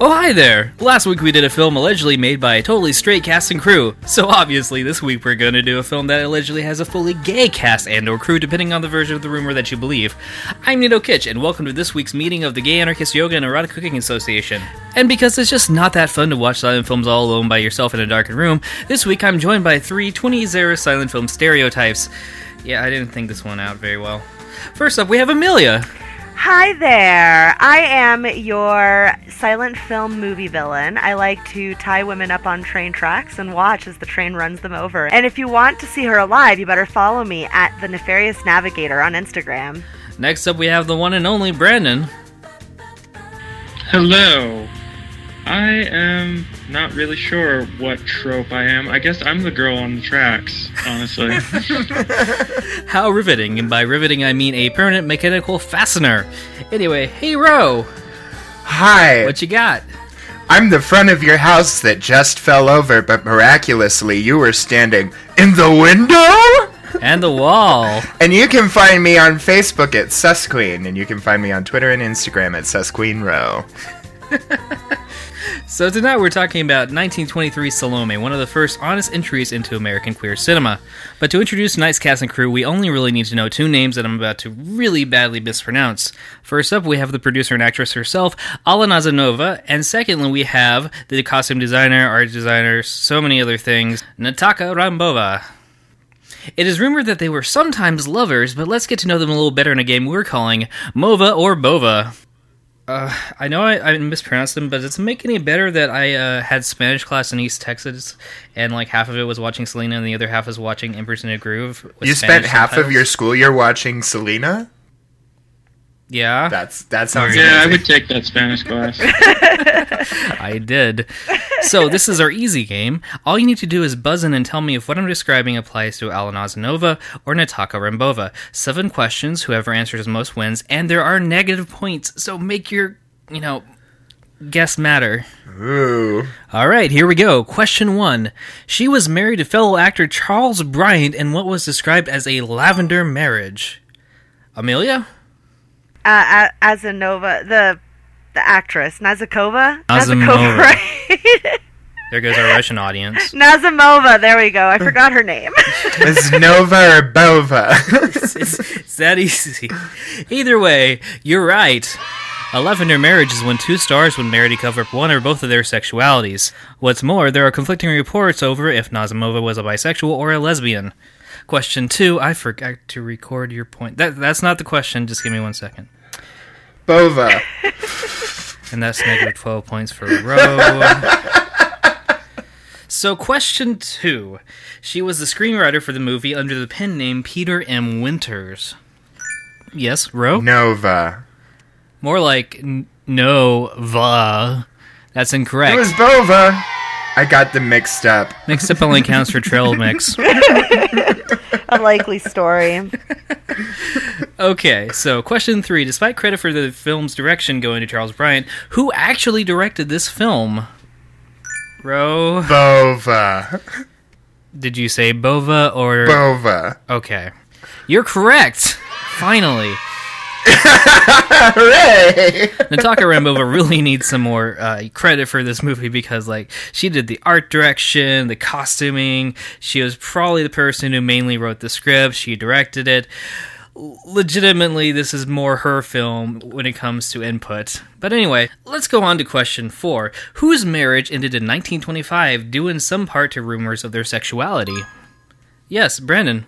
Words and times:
Oh, 0.00 0.12
hi 0.12 0.32
there! 0.32 0.72
Last 0.78 1.06
week 1.06 1.22
we 1.22 1.32
did 1.32 1.42
a 1.42 1.50
film 1.50 1.74
allegedly 1.74 2.16
made 2.16 2.38
by 2.38 2.54
a 2.54 2.62
totally 2.62 2.92
straight 2.92 3.24
cast 3.24 3.50
and 3.50 3.60
crew. 3.60 3.96
So 4.06 4.28
obviously 4.28 4.84
this 4.84 5.02
week 5.02 5.24
we're 5.24 5.34
gonna 5.34 5.60
do 5.60 5.80
a 5.80 5.82
film 5.82 6.06
that 6.06 6.24
allegedly 6.24 6.62
has 6.62 6.78
a 6.78 6.84
fully 6.84 7.14
gay 7.14 7.48
cast 7.48 7.88
and 7.88 8.08
or 8.08 8.16
crew 8.16 8.38
depending 8.38 8.72
on 8.72 8.80
the 8.80 8.86
version 8.86 9.16
of 9.16 9.22
the 9.22 9.28
rumor 9.28 9.52
that 9.54 9.72
you 9.72 9.76
believe. 9.76 10.14
I'm 10.62 10.78
Nato 10.78 11.00
Kitsch 11.00 11.28
and 11.28 11.42
welcome 11.42 11.66
to 11.66 11.72
this 11.72 11.94
week's 11.94 12.14
meeting 12.14 12.44
of 12.44 12.54
the 12.54 12.60
Gay 12.60 12.78
Anarchist 12.78 13.12
Yoga 13.12 13.34
and 13.34 13.44
Erotic 13.44 13.72
Cooking 13.72 13.96
Association. 13.96 14.62
And 14.94 15.08
because 15.08 15.36
it's 15.36 15.50
just 15.50 15.68
not 15.68 15.94
that 15.94 16.10
fun 16.10 16.30
to 16.30 16.36
watch 16.36 16.60
silent 16.60 16.86
films 16.86 17.08
all 17.08 17.24
alone 17.24 17.48
by 17.48 17.58
yourself 17.58 17.92
in 17.92 17.98
a 17.98 18.06
darkened 18.06 18.38
room, 18.38 18.60
this 18.86 19.04
week 19.04 19.24
I'm 19.24 19.40
joined 19.40 19.64
by 19.64 19.80
three 19.80 20.12
20s 20.12 20.54
era 20.54 20.76
silent 20.76 21.10
film 21.10 21.26
stereotypes. 21.26 22.08
Yeah, 22.62 22.84
I 22.84 22.90
didn't 22.90 23.08
think 23.08 23.26
this 23.26 23.44
one 23.44 23.58
out 23.58 23.78
very 23.78 23.98
well. 23.98 24.20
First 24.74 25.00
up, 25.00 25.08
we 25.08 25.18
have 25.18 25.28
Amelia. 25.28 25.84
Hi 26.40 26.72
there. 26.74 27.56
I 27.58 27.80
am 27.80 28.24
your 28.24 29.12
silent 29.28 29.76
film 29.76 30.20
movie 30.20 30.46
villain. 30.46 30.96
I 30.96 31.14
like 31.14 31.44
to 31.46 31.74
tie 31.74 32.04
women 32.04 32.30
up 32.30 32.46
on 32.46 32.62
train 32.62 32.92
tracks 32.92 33.40
and 33.40 33.52
watch 33.52 33.88
as 33.88 33.98
the 33.98 34.06
train 34.06 34.34
runs 34.34 34.60
them 34.60 34.72
over. 34.72 35.08
And 35.08 35.26
if 35.26 35.36
you 35.36 35.48
want 35.48 35.80
to 35.80 35.86
see 35.86 36.04
her 36.04 36.16
alive, 36.16 36.60
you 36.60 36.64
better 36.64 36.86
follow 36.86 37.24
me 37.24 37.46
at 37.46 37.76
the 37.80 37.88
Nefarious 37.88 38.44
Navigator 38.44 39.00
on 39.00 39.14
Instagram. 39.14 39.82
Next 40.16 40.46
up, 40.46 40.56
we 40.56 40.66
have 40.66 40.86
the 40.86 40.96
one 40.96 41.12
and 41.12 41.26
only 41.26 41.50
Brandon. 41.50 42.06
Hello. 43.90 44.68
I 45.48 45.70
am 45.90 46.46
not 46.68 46.92
really 46.92 47.16
sure 47.16 47.64
what 47.78 47.98
trope 48.00 48.52
I 48.52 48.64
am. 48.64 48.88
I 48.88 48.98
guess 48.98 49.22
I'm 49.24 49.42
the 49.42 49.50
girl 49.50 49.78
on 49.78 49.96
the 49.96 50.02
tracks, 50.02 50.68
honestly. 50.86 51.30
How 52.86 53.08
riveting, 53.10 53.58
and 53.58 53.70
by 53.70 53.80
riveting 53.80 54.24
I 54.24 54.34
mean 54.34 54.54
a 54.54 54.70
permanent 54.70 55.06
mechanical 55.06 55.58
fastener. 55.58 56.26
Anyway, 56.70 57.06
hey 57.06 57.34
Row, 57.34 57.86
Hi, 58.70 59.24
what 59.24 59.40
you 59.40 59.48
got? 59.48 59.82
I'm 60.50 60.68
the 60.68 60.80
front 60.80 61.08
of 61.08 61.22
your 61.22 61.38
house 61.38 61.80
that 61.80 61.98
just 61.98 62.38
fell 62.38 62.68
over, 62.68 63.00
but 63.00 63.24
miraculously 63.24 64.18
you 64.18 64.36
were 64.36 64.52
standing 64.52 65.12
in 65.38 65.54
the 65.54 65.70
window? 65.70 67.00
And 67.00 67.22
the 67.22 67.32
wall. 67.32 68.02
And 68.20 68.32
you 68.32 68.46
can 68.46 68.68
find 68.68 69.02
me 69.02 69.16
on 69.16 69.32
Facebook 69.32 69.94
at 69.94 70.08
Susqueen, 70.08 70.86
and 70.86 70.96
you 70.96 71.06
can 71.06 71.18
find 71.18 71.42
me 71.42 71.50
on 71.50 71.64
Twitter 71.64 71.90
and 71.90 72.02
Instagram 72.02 72.56
at 72.56 72.64
SusqueenRow. 72.64 73.64
So 75.68 75.90
tonight 75.90 76.16
we're 76.16 76.30
talking 76.30 76.62
about 76.62 76.88
1923 76.88 77.70
Salome, 77.70 78.16
one 78.16 78.32
of 78.32 78.38
the 78.38 78.46
first 78.46 78.78
honest 78.80 79.12
entries 79.12 79.52
into 79.52 79.76
American 79.76 80.14
queer 80.14 80.34
cinema. 80.34 80.80
But 81.20 81.30
to 81.30 81.40
introduce 81.40 81.74
tonight's 81.74 81.98
cast 81.98 82.22
and 82.22 82.30
crew, 82.30 82.50
we 82.50 82.64
only 82.64 82.88
really 82.88 83.12
need 83.12 83.26
to 83.26 83.34
know 83.34 83.50
two 83.50 83.68
names 83.68 83.96
that 83.96 84.06
I'm 84.06 84.18
about 84.18 84.38
to 84.38 84.50
really 84.50 85.04
badly 85.04 85.40
mispronounce. 85.40 86.10
First 86.42 86.72
up, 86.72 86.84
we 86.84 86.96
have 86.96 87.12
the 87.12 87.18
producer 87.18 87.52
and 87.52 87.62
actress 87.62 87.92
herself, 87.92 88.34
Ala 88.66 88.86
Nazanova, 88.86 89.62
and 89.68 89.84
secondly, 89.84 90.30
we 90.30 90.44
have 90.44 90.90
the 91.08 91.22
costume 91.22 91.58
designer, 91.58 92.08
art 92.08 92.32
designer, 92.32 92.82
so 92.82 93.20
many 93.20 93.40
other 93.42 93.58
things, 93.58 94.02
Nataka 94.18 94.74
Rambova. 94.74 95.44
It 96.56 96.66
is 96.66 96.80
rumored 96.80 97.04
that 97.06 97.18
they 97.18 97.28
were 97.28 97.42
sometimes 97.42 98.08
lovers, 98.08 98.54
but 98.54 98.68
let's 98.68 98.86
get 98.86 99.00
to 99.00 99.06
know 99.06 99.18
them 99.18 99.28
a 99.28 99.34
little 99.34 99.50
better 99.50 99.72
in 99.72 99.78
a 99.78 99.84
game 99.84 100.06
we're 100.06 100.24
calling 100.24 100.66
Nova 100.94 101.30
or 101.30 101.54
Bova. 101.54 102.14
Uh, 102.88 103.14
I 103.38 103.48
know 103.48 103.62
I, 103.62 103.92
I 103.92 103.98
mispronounced 103.98 104.54
them, 104.54 104.70
but 104.70 104.80
does 104.80 104.98
it 104.98 105.02
make 105.02 105.22
any 105.22 105.36
better 105.36 105.70
that 105.70 105.90
I 105.90 106.14
uh, 106.14 106.40
had 106.40 106.64
Spanish 106.64 107.04
class 107.04 107.34
in 107.34 107.38
East 107.38 107.60
Texas 107.60 108.16
and 108.56 108.72
like 108.72 108.88
half 108.88 109.10
of 109.10 109.16
it 109.18 109.24
was 109.24 109.38
watching 109.38 109.66
Selena 109.66 109.96
and 109.96 110.06
the 110.06 110.14
other 110.14 110.26
half 110.26 110.46
was 110.46 110.58
watching 110.58 110.96
Empress 110.96 111.22
in 111.22 111.28
a 111.28 111.36
Groove? 111.36 111.84
with 111.84 112.08
You 112.08 112.14
Spanish 112.14 112.46
spent 112.46 112.46
half 112.46 112.78
of 112.78 112.90
your 112.90 113.04
school 113.04 113.36
year 113.36 113.52
watching 113.52 114.02
Selena? 114.02 114.70
Yeah, 116.10 116.48
That's 116.48 116.84
that 116.84 117.10
sounds 117.10 117.36
yeah, 117.36 117.62
I 117.62 117.66
would 117.66 117.84
take 117.84 118.08
that 118.08 118.24
Spanish 118.24 118.62
class. 118.62 118.98
I 120.40 120.58
did. 120.58 121.06
So 121.62 121.90
this 121.90 122.08
is 122.08 122.18
our 122.18 122.30
easy 122.30 122.64
game. 122.64 123.02
All 123.26 123.38
you 123.38 123.44
need 123.46 123.58
to 123.58 123.66
do 123.66 123.82
is 123.82 123.94
buzz 123.94 124.24
in 124.24 124.32
and 124.32 124.46
tell 124.46 124.62
me 124.62 124.74
if 124.74 124.88
what 124.88 124.96
I'm 124.96 125.06
describing 125.06 125.58
applies 125.58 125.98
to 125.98 126.08
Alana 126.08 126.46
Zanova 126.46 126.98
or 127.26 127.34
Nataka 127.34 127.74
Rambova. 127.78 128.32
Seven 128.52 128.88
questions. 128.88 129.42
Whoever 129.42 129.74
answers 129.74 130.08
most 130.08 130.34
wins, 130.34 130.64
and 130.70 130.88
there 130.88 131.04
are 131.04 131.20
negative 131.20 131.68
points. 131.68 132.22
So 132.22 132.38
make 132.38 132.70
your, 132.70 132.96
you 133.30 133.42
know, 133.42 133.62
guess 134.50 134.78
matter. 134.78 135.26
Ooh. 135.60 136.26
All 136.54 136.68
right, 136.68 136.90
here 136.90 137.06
we 137.06 137.16
go. 137.16 137.44
Question 137.44 137.96
one. 137.96 138.32
She 138.66 138.88
was 138.88 139.10
married 139.10 139.36
to 139.36 139.44
fellow 139.44 139.76
actor 139.76 140.06
Charles 140.06 140.62
Bryant 140.62 141.14
in 141.14 141.32
what 141.32 141.44
was 141.44 141.66
described 141.66 142.08
as 142.08 142.26
a 142.26 142.40
lavender 142.40 143.04
marriage. 143.04 143.82
Amelia? 144.56 145.06
Uh, 146.08 146.48
A- 146.62 146.64
Azanova, 146.64 147.46
the 147.46 147.78
the 148.32 148.48
actress, 148.48 148.98
Nazakova? 148.98 149.84
Nazimova. 149.84 150.56
right? 150.58 151.60
There 152.10 152.22
goes 152.22 152.38
our 152.38 152.44
Russian 152.44 152.78
audience. 152.78 153.32
Nazimova, 153.34 154.18
there 154.18 154.38
we 154.38 154.48
go. 154.48 154.68
I 154.68 154.78
forgot 154.78 155.12
her 155.12 155.22
name. 155.22 155.52
Is 155.98 156.32
Nova 156.32 156.96
or 156.96 157.02
Bova? 157.02 157.68
it's, 158.14 158.34
it's 158.36 158.96
that 158.96 159.18
easy. 159.18 159.68
Either 160.30 160.58
way, 160.58 161.00
you're 161.22 161.44
right. 161.44 161.86
A 162.54 162.62
lavender 162.62 162.98
marriage 162.98 163.30
is 163.34 163.44
when 163.44 163.58
two 163.58 163.76
stars 163.76 164.16
would 164.16 164.24
marry 164.24 164.48
to 164.48 164.56
cover 164.56 164.80
up 164.80 164.94
one 164.94 165.10
or 165.10 165.20
both 165.20 165.42
of 165.42 165.50
their 165.50 165.60
sexualities. 165.60 166.52
What's 166.78 167.02
more, 167.02 167.30
there 167.30 167.46
are 167.46 167.50
conflicting 167.50 167.90
reports 167.90 168.42
over 168.42 168.68
if 168.70 168.90
Nazimova 168.90 169.42
was 169.42 169.58
a 169.58 169.62
bisexual 169.62 170.08
or 170.08 170.32
a 170.32 170.38
lesbian. 170.38 170.94
Question 171.46 171.88
two, 171.88 172.18
I 172.18 172.32
forgot 172.32 172.76
to 172.88 173.02
record 173.02 173.52
your 173.52 173.66
point. 173.66 173.98
That 173.98 174.16
that's 174.16 174.42
not 174.42 174.56
the 174.56 174.64
question. 174.64 175.06
Just 175.06 175.22
give 175.22 175.32
me 175.32 175.40
one 175.40 175.52
second. 175.52 175.88
Bova. 176.88 177.40
And 178.70 178.82
that's 178.82 179.00
negative 179.00 179.32
12 179.34 179.64
points 179.64 179.92
for 179.92 180.04
Row. 180.04 180.82
so, 182.86 183.16
question 183.16 183.76
two. 183.78 184.40
She 184.82 185.00
was 185.00 185.18
the 185.18 185.24
screenwriter 185.24 185.82
for 185.82 185.92
the 185.92 185.98
movie 186.00 186.34
under 186.34 186.58
the 186.60 186.66
pen 186.66 186.98
name 186.98 187.22
Peter 187.22 187.62
M. 187.66 188.02
Winters. 188.02 188.74
Yes, 189.72 190.12
Row? 190.12 190.40
Nova. 190.40 191.24
More 192.02 192.20
like 192.20 192.58
n- 192.62 192.86
Nova. 193.06 194.66
That's 195.14 195.32
incorrect. 195.32 195.74
It 195.74 195.78
was 195.78 195.92
Bova. 195.94 196.50
I 197.16 197.26
got 197.28 197.54
them 197.54 197.70
mixed 197.70 198.04
up. 198.04 198.34
Mixed 198.46 198.70
up 198.70 198.82
only 198.82 199.00
counts 199.00 199.30
for 199.30 199.40
trail 199.40 199.74
mix. 199.74 200.14
A 201.70 201.78
likely 201.80 202.18
story. 202.18 202.90
Okay, 204.40 204.88
so 204.92 205.20
question 205.20 205.62
three. 205.62 205.84
Despite 205.84 206.16
credit 206.16 206.38
for 206.38 206.52
the 206.52 206.70
film's 206.70 207.14
direction 207.14 207.58
going 207.58 207.80
to 207.80 207.86
Charles 207.86 208.12
Bryant, 208.12 208.46
who 208.70 208.92
actually 208.92 209.42
directed 209.42 209.88
this 209.88 210.08
film? 210.08 210.68
Row, 211.82 212.42
Bova. 212.48 213.60
did 214.56 214.76
you 214.76 214.88
say 214.88 215.10
Bova 215.12 215.72
or 215.74 216.06
Bova. 216.06 216.78
Okay. 216.88 217.30
You're 217.88 218.04
correct. 218.04 218.78
Finally. 219.16 219.74
Hooray! 221.50 222.48
Nataka 222.70 222.98
Rambova 223.02 223.50
really 223.50 223.82
needs 223.82 224.06
some 224.06 224.20
more 224.20 224.56
uh, 224.58 224.82
credit 224.94 225.26
for 225.26 225.42
this 225.42 225.62
movie 225.62 225.88
because, 225.88 226.28
like, 226.28 226.50
she 226.72 226.88
did 226.88 227.06
the 227.06 227.18
art 227.24 227.50
direction, 227.50 228.28
the 228.28 228.36
costuming. 228.36 229.36
She 229.60 229.82
was 229.82 229.96
probably 229.96 230.42
the 230.42 230.50
person 230.50 230.92
who 230.92 231.00
mainly 231.00 231.38
wrote 231.38 231.60
the 231.60 231.68
script. 231.68 232.14
She 232.14 232.36
directed 232.36 232.86
it. 232.88 233.08
L- 233.78 233.98
Legitimately, 234.06 234.90
this 234.92 235.14
is 235.14 235.26
more 235.26 235.58
her 235.58 235.82
film 235.82 236.40
when 236.40 236.66
it 236.66 236.74
comes 236.74 237.10
to 237.12 237.22
input. 237.22 237.82
But 238.00 238.12
anyway, 238.12 238.48
let's 238.64 238.88
go 238.88 239.02
on 239.02 239.18
to 239.18 239.24
question 239.24 239.70
four. 239.70 240.10
Whose 240.34 240.64
marriage 240.64 241.12
ended 241.12 241.32
in 241.34 241.44
1925 241.44 242.50
due 242.50 242.66
in 242.68 242.80
some 242.80 243.06
part 243.06 243.32
to 243.32 243.42
rumors 243.42 243.84
of 243.84 243.92
their 243.92 244.04
sexuality? 244.04 244.76
Yes, 245.68 246.00
Brandon. 246.00 246.46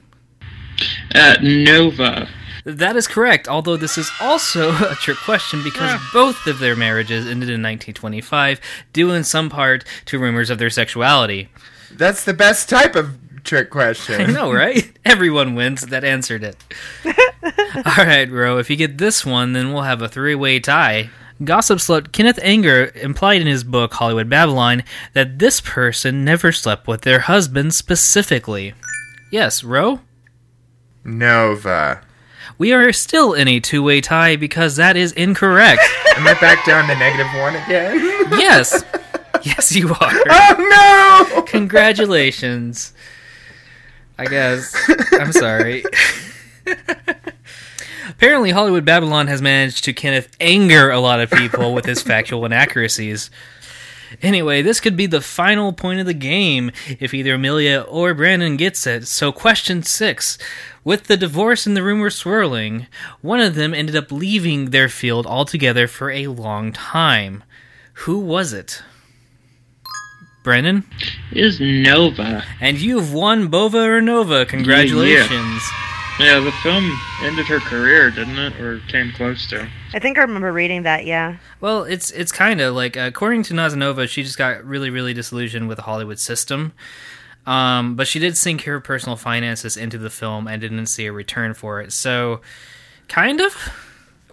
Uh, 1.14 1.36
Nova. 1.40 2.28
That 2.64 2.96
is 2.96 3.06
correct, 3.06 3.48
although 3.48 3.76
this 3.76 3.96
is 3.96 4.10
also 4.20 4.70
a 4.90 4.94
trick 4.96 5.16
question 5.18 5.62
because 5.62 6.00
both 6.12 6.46
of 6.46 6.58
their 6.58 6.76
marriages 6.76 7.24
ended 7.26 7.48
in 7.48 7.62
1925, 7.62 8.60
due 8.92 9.12
in 9.12 9.24
some 9.24 9.48
part 9.48 9.84
to 10.06 10.18
rumors 10.18 10.50
of 10.50 10.58
their 10.58 10.70
sexuality. 10.70 11.48
That's 11.92 12.24
the 12.24 12.34
best 12.34 12.68
type 12.68 12.94
of 12.96 13.18
trick 13.44 13.70
question. 13.70 14.14
I 14.14 14.18
question. 14.18 14.34
know, 14.34 14.52
right? 14.52 14.90
Everyone 15.04 15.54
wins 15.54 15.82
that 15.82 16.04
answered 16.04 16.42
it. 16.44 16.56
All 17.04 18.04
right, 18.04 18.30
Row, 18.30 18.58
if 18.58 18.70
you 18.70 18.76
get 18.76 18.98
this 18.98 19.24
one, 19.24 19.52
then 19.52 19.72
we'll 19.72 19.82
have 19.82 20.02
a 20.02 20.08
three 20.08 20.34
way 20.34 20.60
tie. 20.60 21.10
Gossip 21.42 21.78
slut 21.78 22.12
Kenneth 22.12 22.38
Anger 22.42 22.92
implied 22.94 23.40
in 23.40 23.46
his 23.46 23.64
book 23.64 23.94
Hollywood 23.94 24.28
Babylon 24.28 24.82
that 25.14 25.38
this 25.38 25.60
person 25.62 26.22
never 26.24 26.52
slept 26.52 26.86
with 26.86 27.00
their 27.02 27.20
husband 27.20 27.74
specifically. 27.74 28.74
Yes, 29.32 29.64
Row? 29.64 30.00
Nova. 31.02 32.02
We 32.58 32.72
are 32.74 32.92
still 32.92 33.32
in 33.32 33.48
a 33.48 33.58
two 33.58 33.82
way 33.82 34.02
tie 34.02 34.36
because 34.36 34.76
that 34.76 34.96
is 34.96 35.12
incorrect. 35.12 35.80
Am 36.16 36.26
I 36.26 36.34
back 36.34 36.66
down 36.66 36.86
to 36.88 36.94
negative 36.96 37.26
one 37.40 37.56
again? 37.56 37.98
yes. 38.38 38.84
Yes, 39.42 39.74
you 39.74 39.88
are. 39.88 39.96
oh 40.28 41.30
no! 41.34 41.42
Congratulations. 41.44 42.92
I 44.20 44.26
guess. 44.26 44.76
I'm 45.12 45.32
sorry. 45.32 45.82
Apparently, 48.10 48.50
Hollywood 48.50 48.84
Babylon 48.84 49.28
has 49.28 49.40
managed 49.40 49.84
to 49.84 49.94
Kenneth 49.94 50.36
anger 50.38 50.90
a 50.90 51.00
lot 51.00 51.20
of 51.20 51.30
people 51.30 51.72
with 51.72 51.86
his 51.86 52.02
factual 52.02 52.44
inaccuracies. 52.44 53.30
Anyway, 54.20 54.60
this 54.60 54.78
could 54.78 54.94
be 54.94 55.06
the 55.06 55.22
final 55.22 55.72
point 55.72 56.00
of 56.00 56.06
the 56.06 56.12
game 56.12 56.70
if 56.98 57.14
either 57.14 57.32
Amelia 57.32 57.80
or 57.88 58.12
Brandon 58.12 58.58
gets 58.58 58.86
it. 58.86 59.06
So, 59.06 59.32
question 59.32 59.82
six. 59.82 60.36
With 60.84 61.04
the 61.04 61.16
divorce 61.16 61.66
and 61.66 61.74
the 61.74 61.82
rumors 61.82 62.16
swirling, 62.16 62.88
one 63.22 63.40
of 63.40 63.54
them 63.54 63.72
ended 63.72 63.96
up 63.96 64.12
leaving 64.12 64.66
their 64.66 64.90
field 64.90 65.26
altogether 65.26 65.86
for 65.86 66.10
a 66.10 66.26
long 66.26 66.72
time. 66.72 67.42
Who 68.04 68.18
was 68.18 68.52
it? 68.52 68.82
Brandon? 70.42 70.84
Is 71.32 71.60
Nova. 71.60 72.44
And 72.60 72.78
you've 72.78 73.12
won 73.12 73.48
Bova 73.48 73.78
or 73.78 74.00
Nova. 74.00 74.46
Congratulations. 74.46 75.62
Yeah, 76.18 76.38
the 76.40 76.52
film 76.62 76.90
ended 77.22 77.46
her 77.46 77.60
career, 77.60 78.10
didn't 78.10 78.38
it? 78.38 78.60
Or 78.60 78.80
came 78.88 79.10
close 79.12 79.46
to. 79.48 79.66
I 79.94 79.98
think 79.98 80.18
I 80.18 80.22
remember 80.22 80.52
reading 80.52 80.82
that, 80.82 81.06
yeah. 81.06 81.36
Well, 81.60 81.84
it's 81.84 82.10
it's 82.10 82.30
kind 82.30 82.60
of 82.60 82.74
like 82.74 82.96
according 82.96 83.42
to 83.44 83.54
Nazanova, 83.54 84.08
she 84.08 84.22
just 84.22 84.36
got 84.36 84.64
really 84.64 84.90
really 84.90 85.14
disillusioned 85.14 85.68
with 85.68 85.76
the 85.76 85.84
Hollywood 85.84 86.18
system. 86.18 86.72
Um, 87.46 87.96
but 87.96 88.06
she 88.06 88.18
did 88.18 88.36
sink 88.36 88.62
her 88.62 88.80
personal 88.80 89.16
finances 89.16 89.76
into 89.76 89.96
the 89.96 90.10
film 90.10 90.46
and 90.46 90.60
didn't 90.60 90.86
see 90.86 91.06
a 91.06 91.12
return 91.12 91.54
for 91.54 91.80
it. 91.80 91.92
So, 91.92 92.42
kind 93.08 93.40
of. 93.40 93.72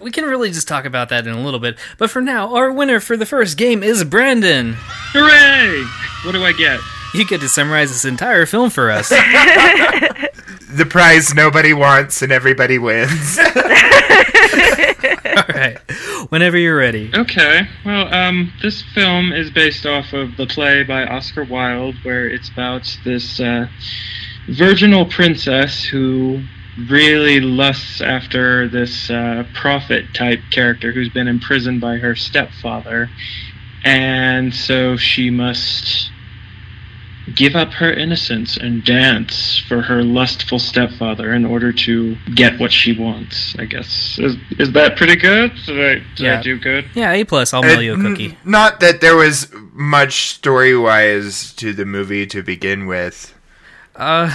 We 0.01 0.11
can 0.11 0.25
really 0.25 0.51
just 0.51 0.67
talk 0.67 0.85
about 0.85 1.09
that 1.09 1.25
in 1.27 1.33
a 1.33 1.41
little 1.41 1.59
bit. 1.59 1.77
But 1.97 2.09
for 2.09 2.21
now, 2.21 2.55
our 2.55 2.71
winner 2.71 2.99
for 2.99 3.17
the 3.17 3.25
first 3.25 3.57
game 3.57 3.83
is 3.83 4.03
Brandon. 4.03 4.75
Hooray! 4.77 5.83
What 6.25 6.31
do 6.33 6.44
I 6.44 6.51
get? 6.53 6.79
You 7.13 7.25
get 7.25 7.41
to 7.41 7.49
summarize 7.49 7.89
this 7.89 8.05
entire 8.05 8.45
film 8.45 8.69
for 8.69 8.91
us. 8.91 9.11
The 10.69 10.85
prize 10.85 11.33
nobody 11.33 11.73
wants 11.73 12.21
and 12.21 12.31
everybody 12.31 12.77
wins. 12.77 13.39
All 13.45 13.45
right. 15.47 15.77
Whenever 16.29 16.57
you're 16.57 16.75
ready. 16.75 17.09
Okay. 17.15 17.61
Well, 17.85 18.13
um, 18.13 18.51
this 18.61 18.83
film 18.94 19.31
is 19.31 19.49
based 19.49 19.85
off 19.85 20.11
of 20.11 20.35
the 20.35 20.45
play 20.45 20.83
by 20.83 21.05
Oscar 21.05 21.45
Wilde, 21.45 21.95
where 22.03 22.27
it's 22.27 22.49
about 22.49 22.97
this 23.05 23.39
uh, 23.39 23.67
virginal 24.49 25.05
princess 25.05 25.85
who 25.85 26.44
really 26.89 27.39
lusts 27.39 28.01
after 28.01 28.68
this 28.68 29.09
uh, 29.09 29.44
prophet 29.53 30.06
type 30.13 30.39
character 30.51 30.91
who's 30.91 31.09
been 31.09 31.27
imprisoned 31.27 31.81
by 31.81 31.97
her 31.97 32.15
stepfather, 32.15 33.09
and 33.83 34.53
so 34.53 34.95
she 34.97 35.29
must 35.29 36.12
give 37.35 37.57
up 37.57 37.69
her 37.74 37.91
innocence 37.91 38.56
and 38.56 38.85
dance 38.85 39.59
for 39.68 39.81
her 39.81 40.01
lustful 40.01 40.57
stepfather 40.59 41.33
in 41.33 41.45
order 41.45 41.74
to 41.74 42.15
get 42.35 42.57
what 42.57 42.71
she 42.71 42.97
wants. 42.97 43.53
I 43.59 43.65
guess 43.65 44.18
is 44.18 44.38
is 44.57 44.71
that 44.71 44.95
pretty 44.95 45.18
good? 45.18 45.51
Did 45.65 45.80
I, 45.80 45.94
did 46.15 46.19
Yeah. 46.19 46.39
I 46.39 46.41
do 46.41 46.57
good? 46.57 46.85
Yeah, 46.95 47.12
A 47.12 47.25
plus. 47.25 47.53
I'll 47.53 47.62
mail 47.63 47.81
you 47.81 47.95
a 47.95 47.97
cookie. 47.97 48.38
Not 48.45 48.80
that 48.80 49.01
there 49.01 49.15
was 49.15 49.51
much 49.73 50.30
story 50.30 50.77
wise 50.77 51.53
to 51.56 51.73
the 51.73 51.85
movie 51.85 52.25
to 52.27 52.41
begin 52.41 52.88
with. 52.88 53.33
Uh, 53.95 54.31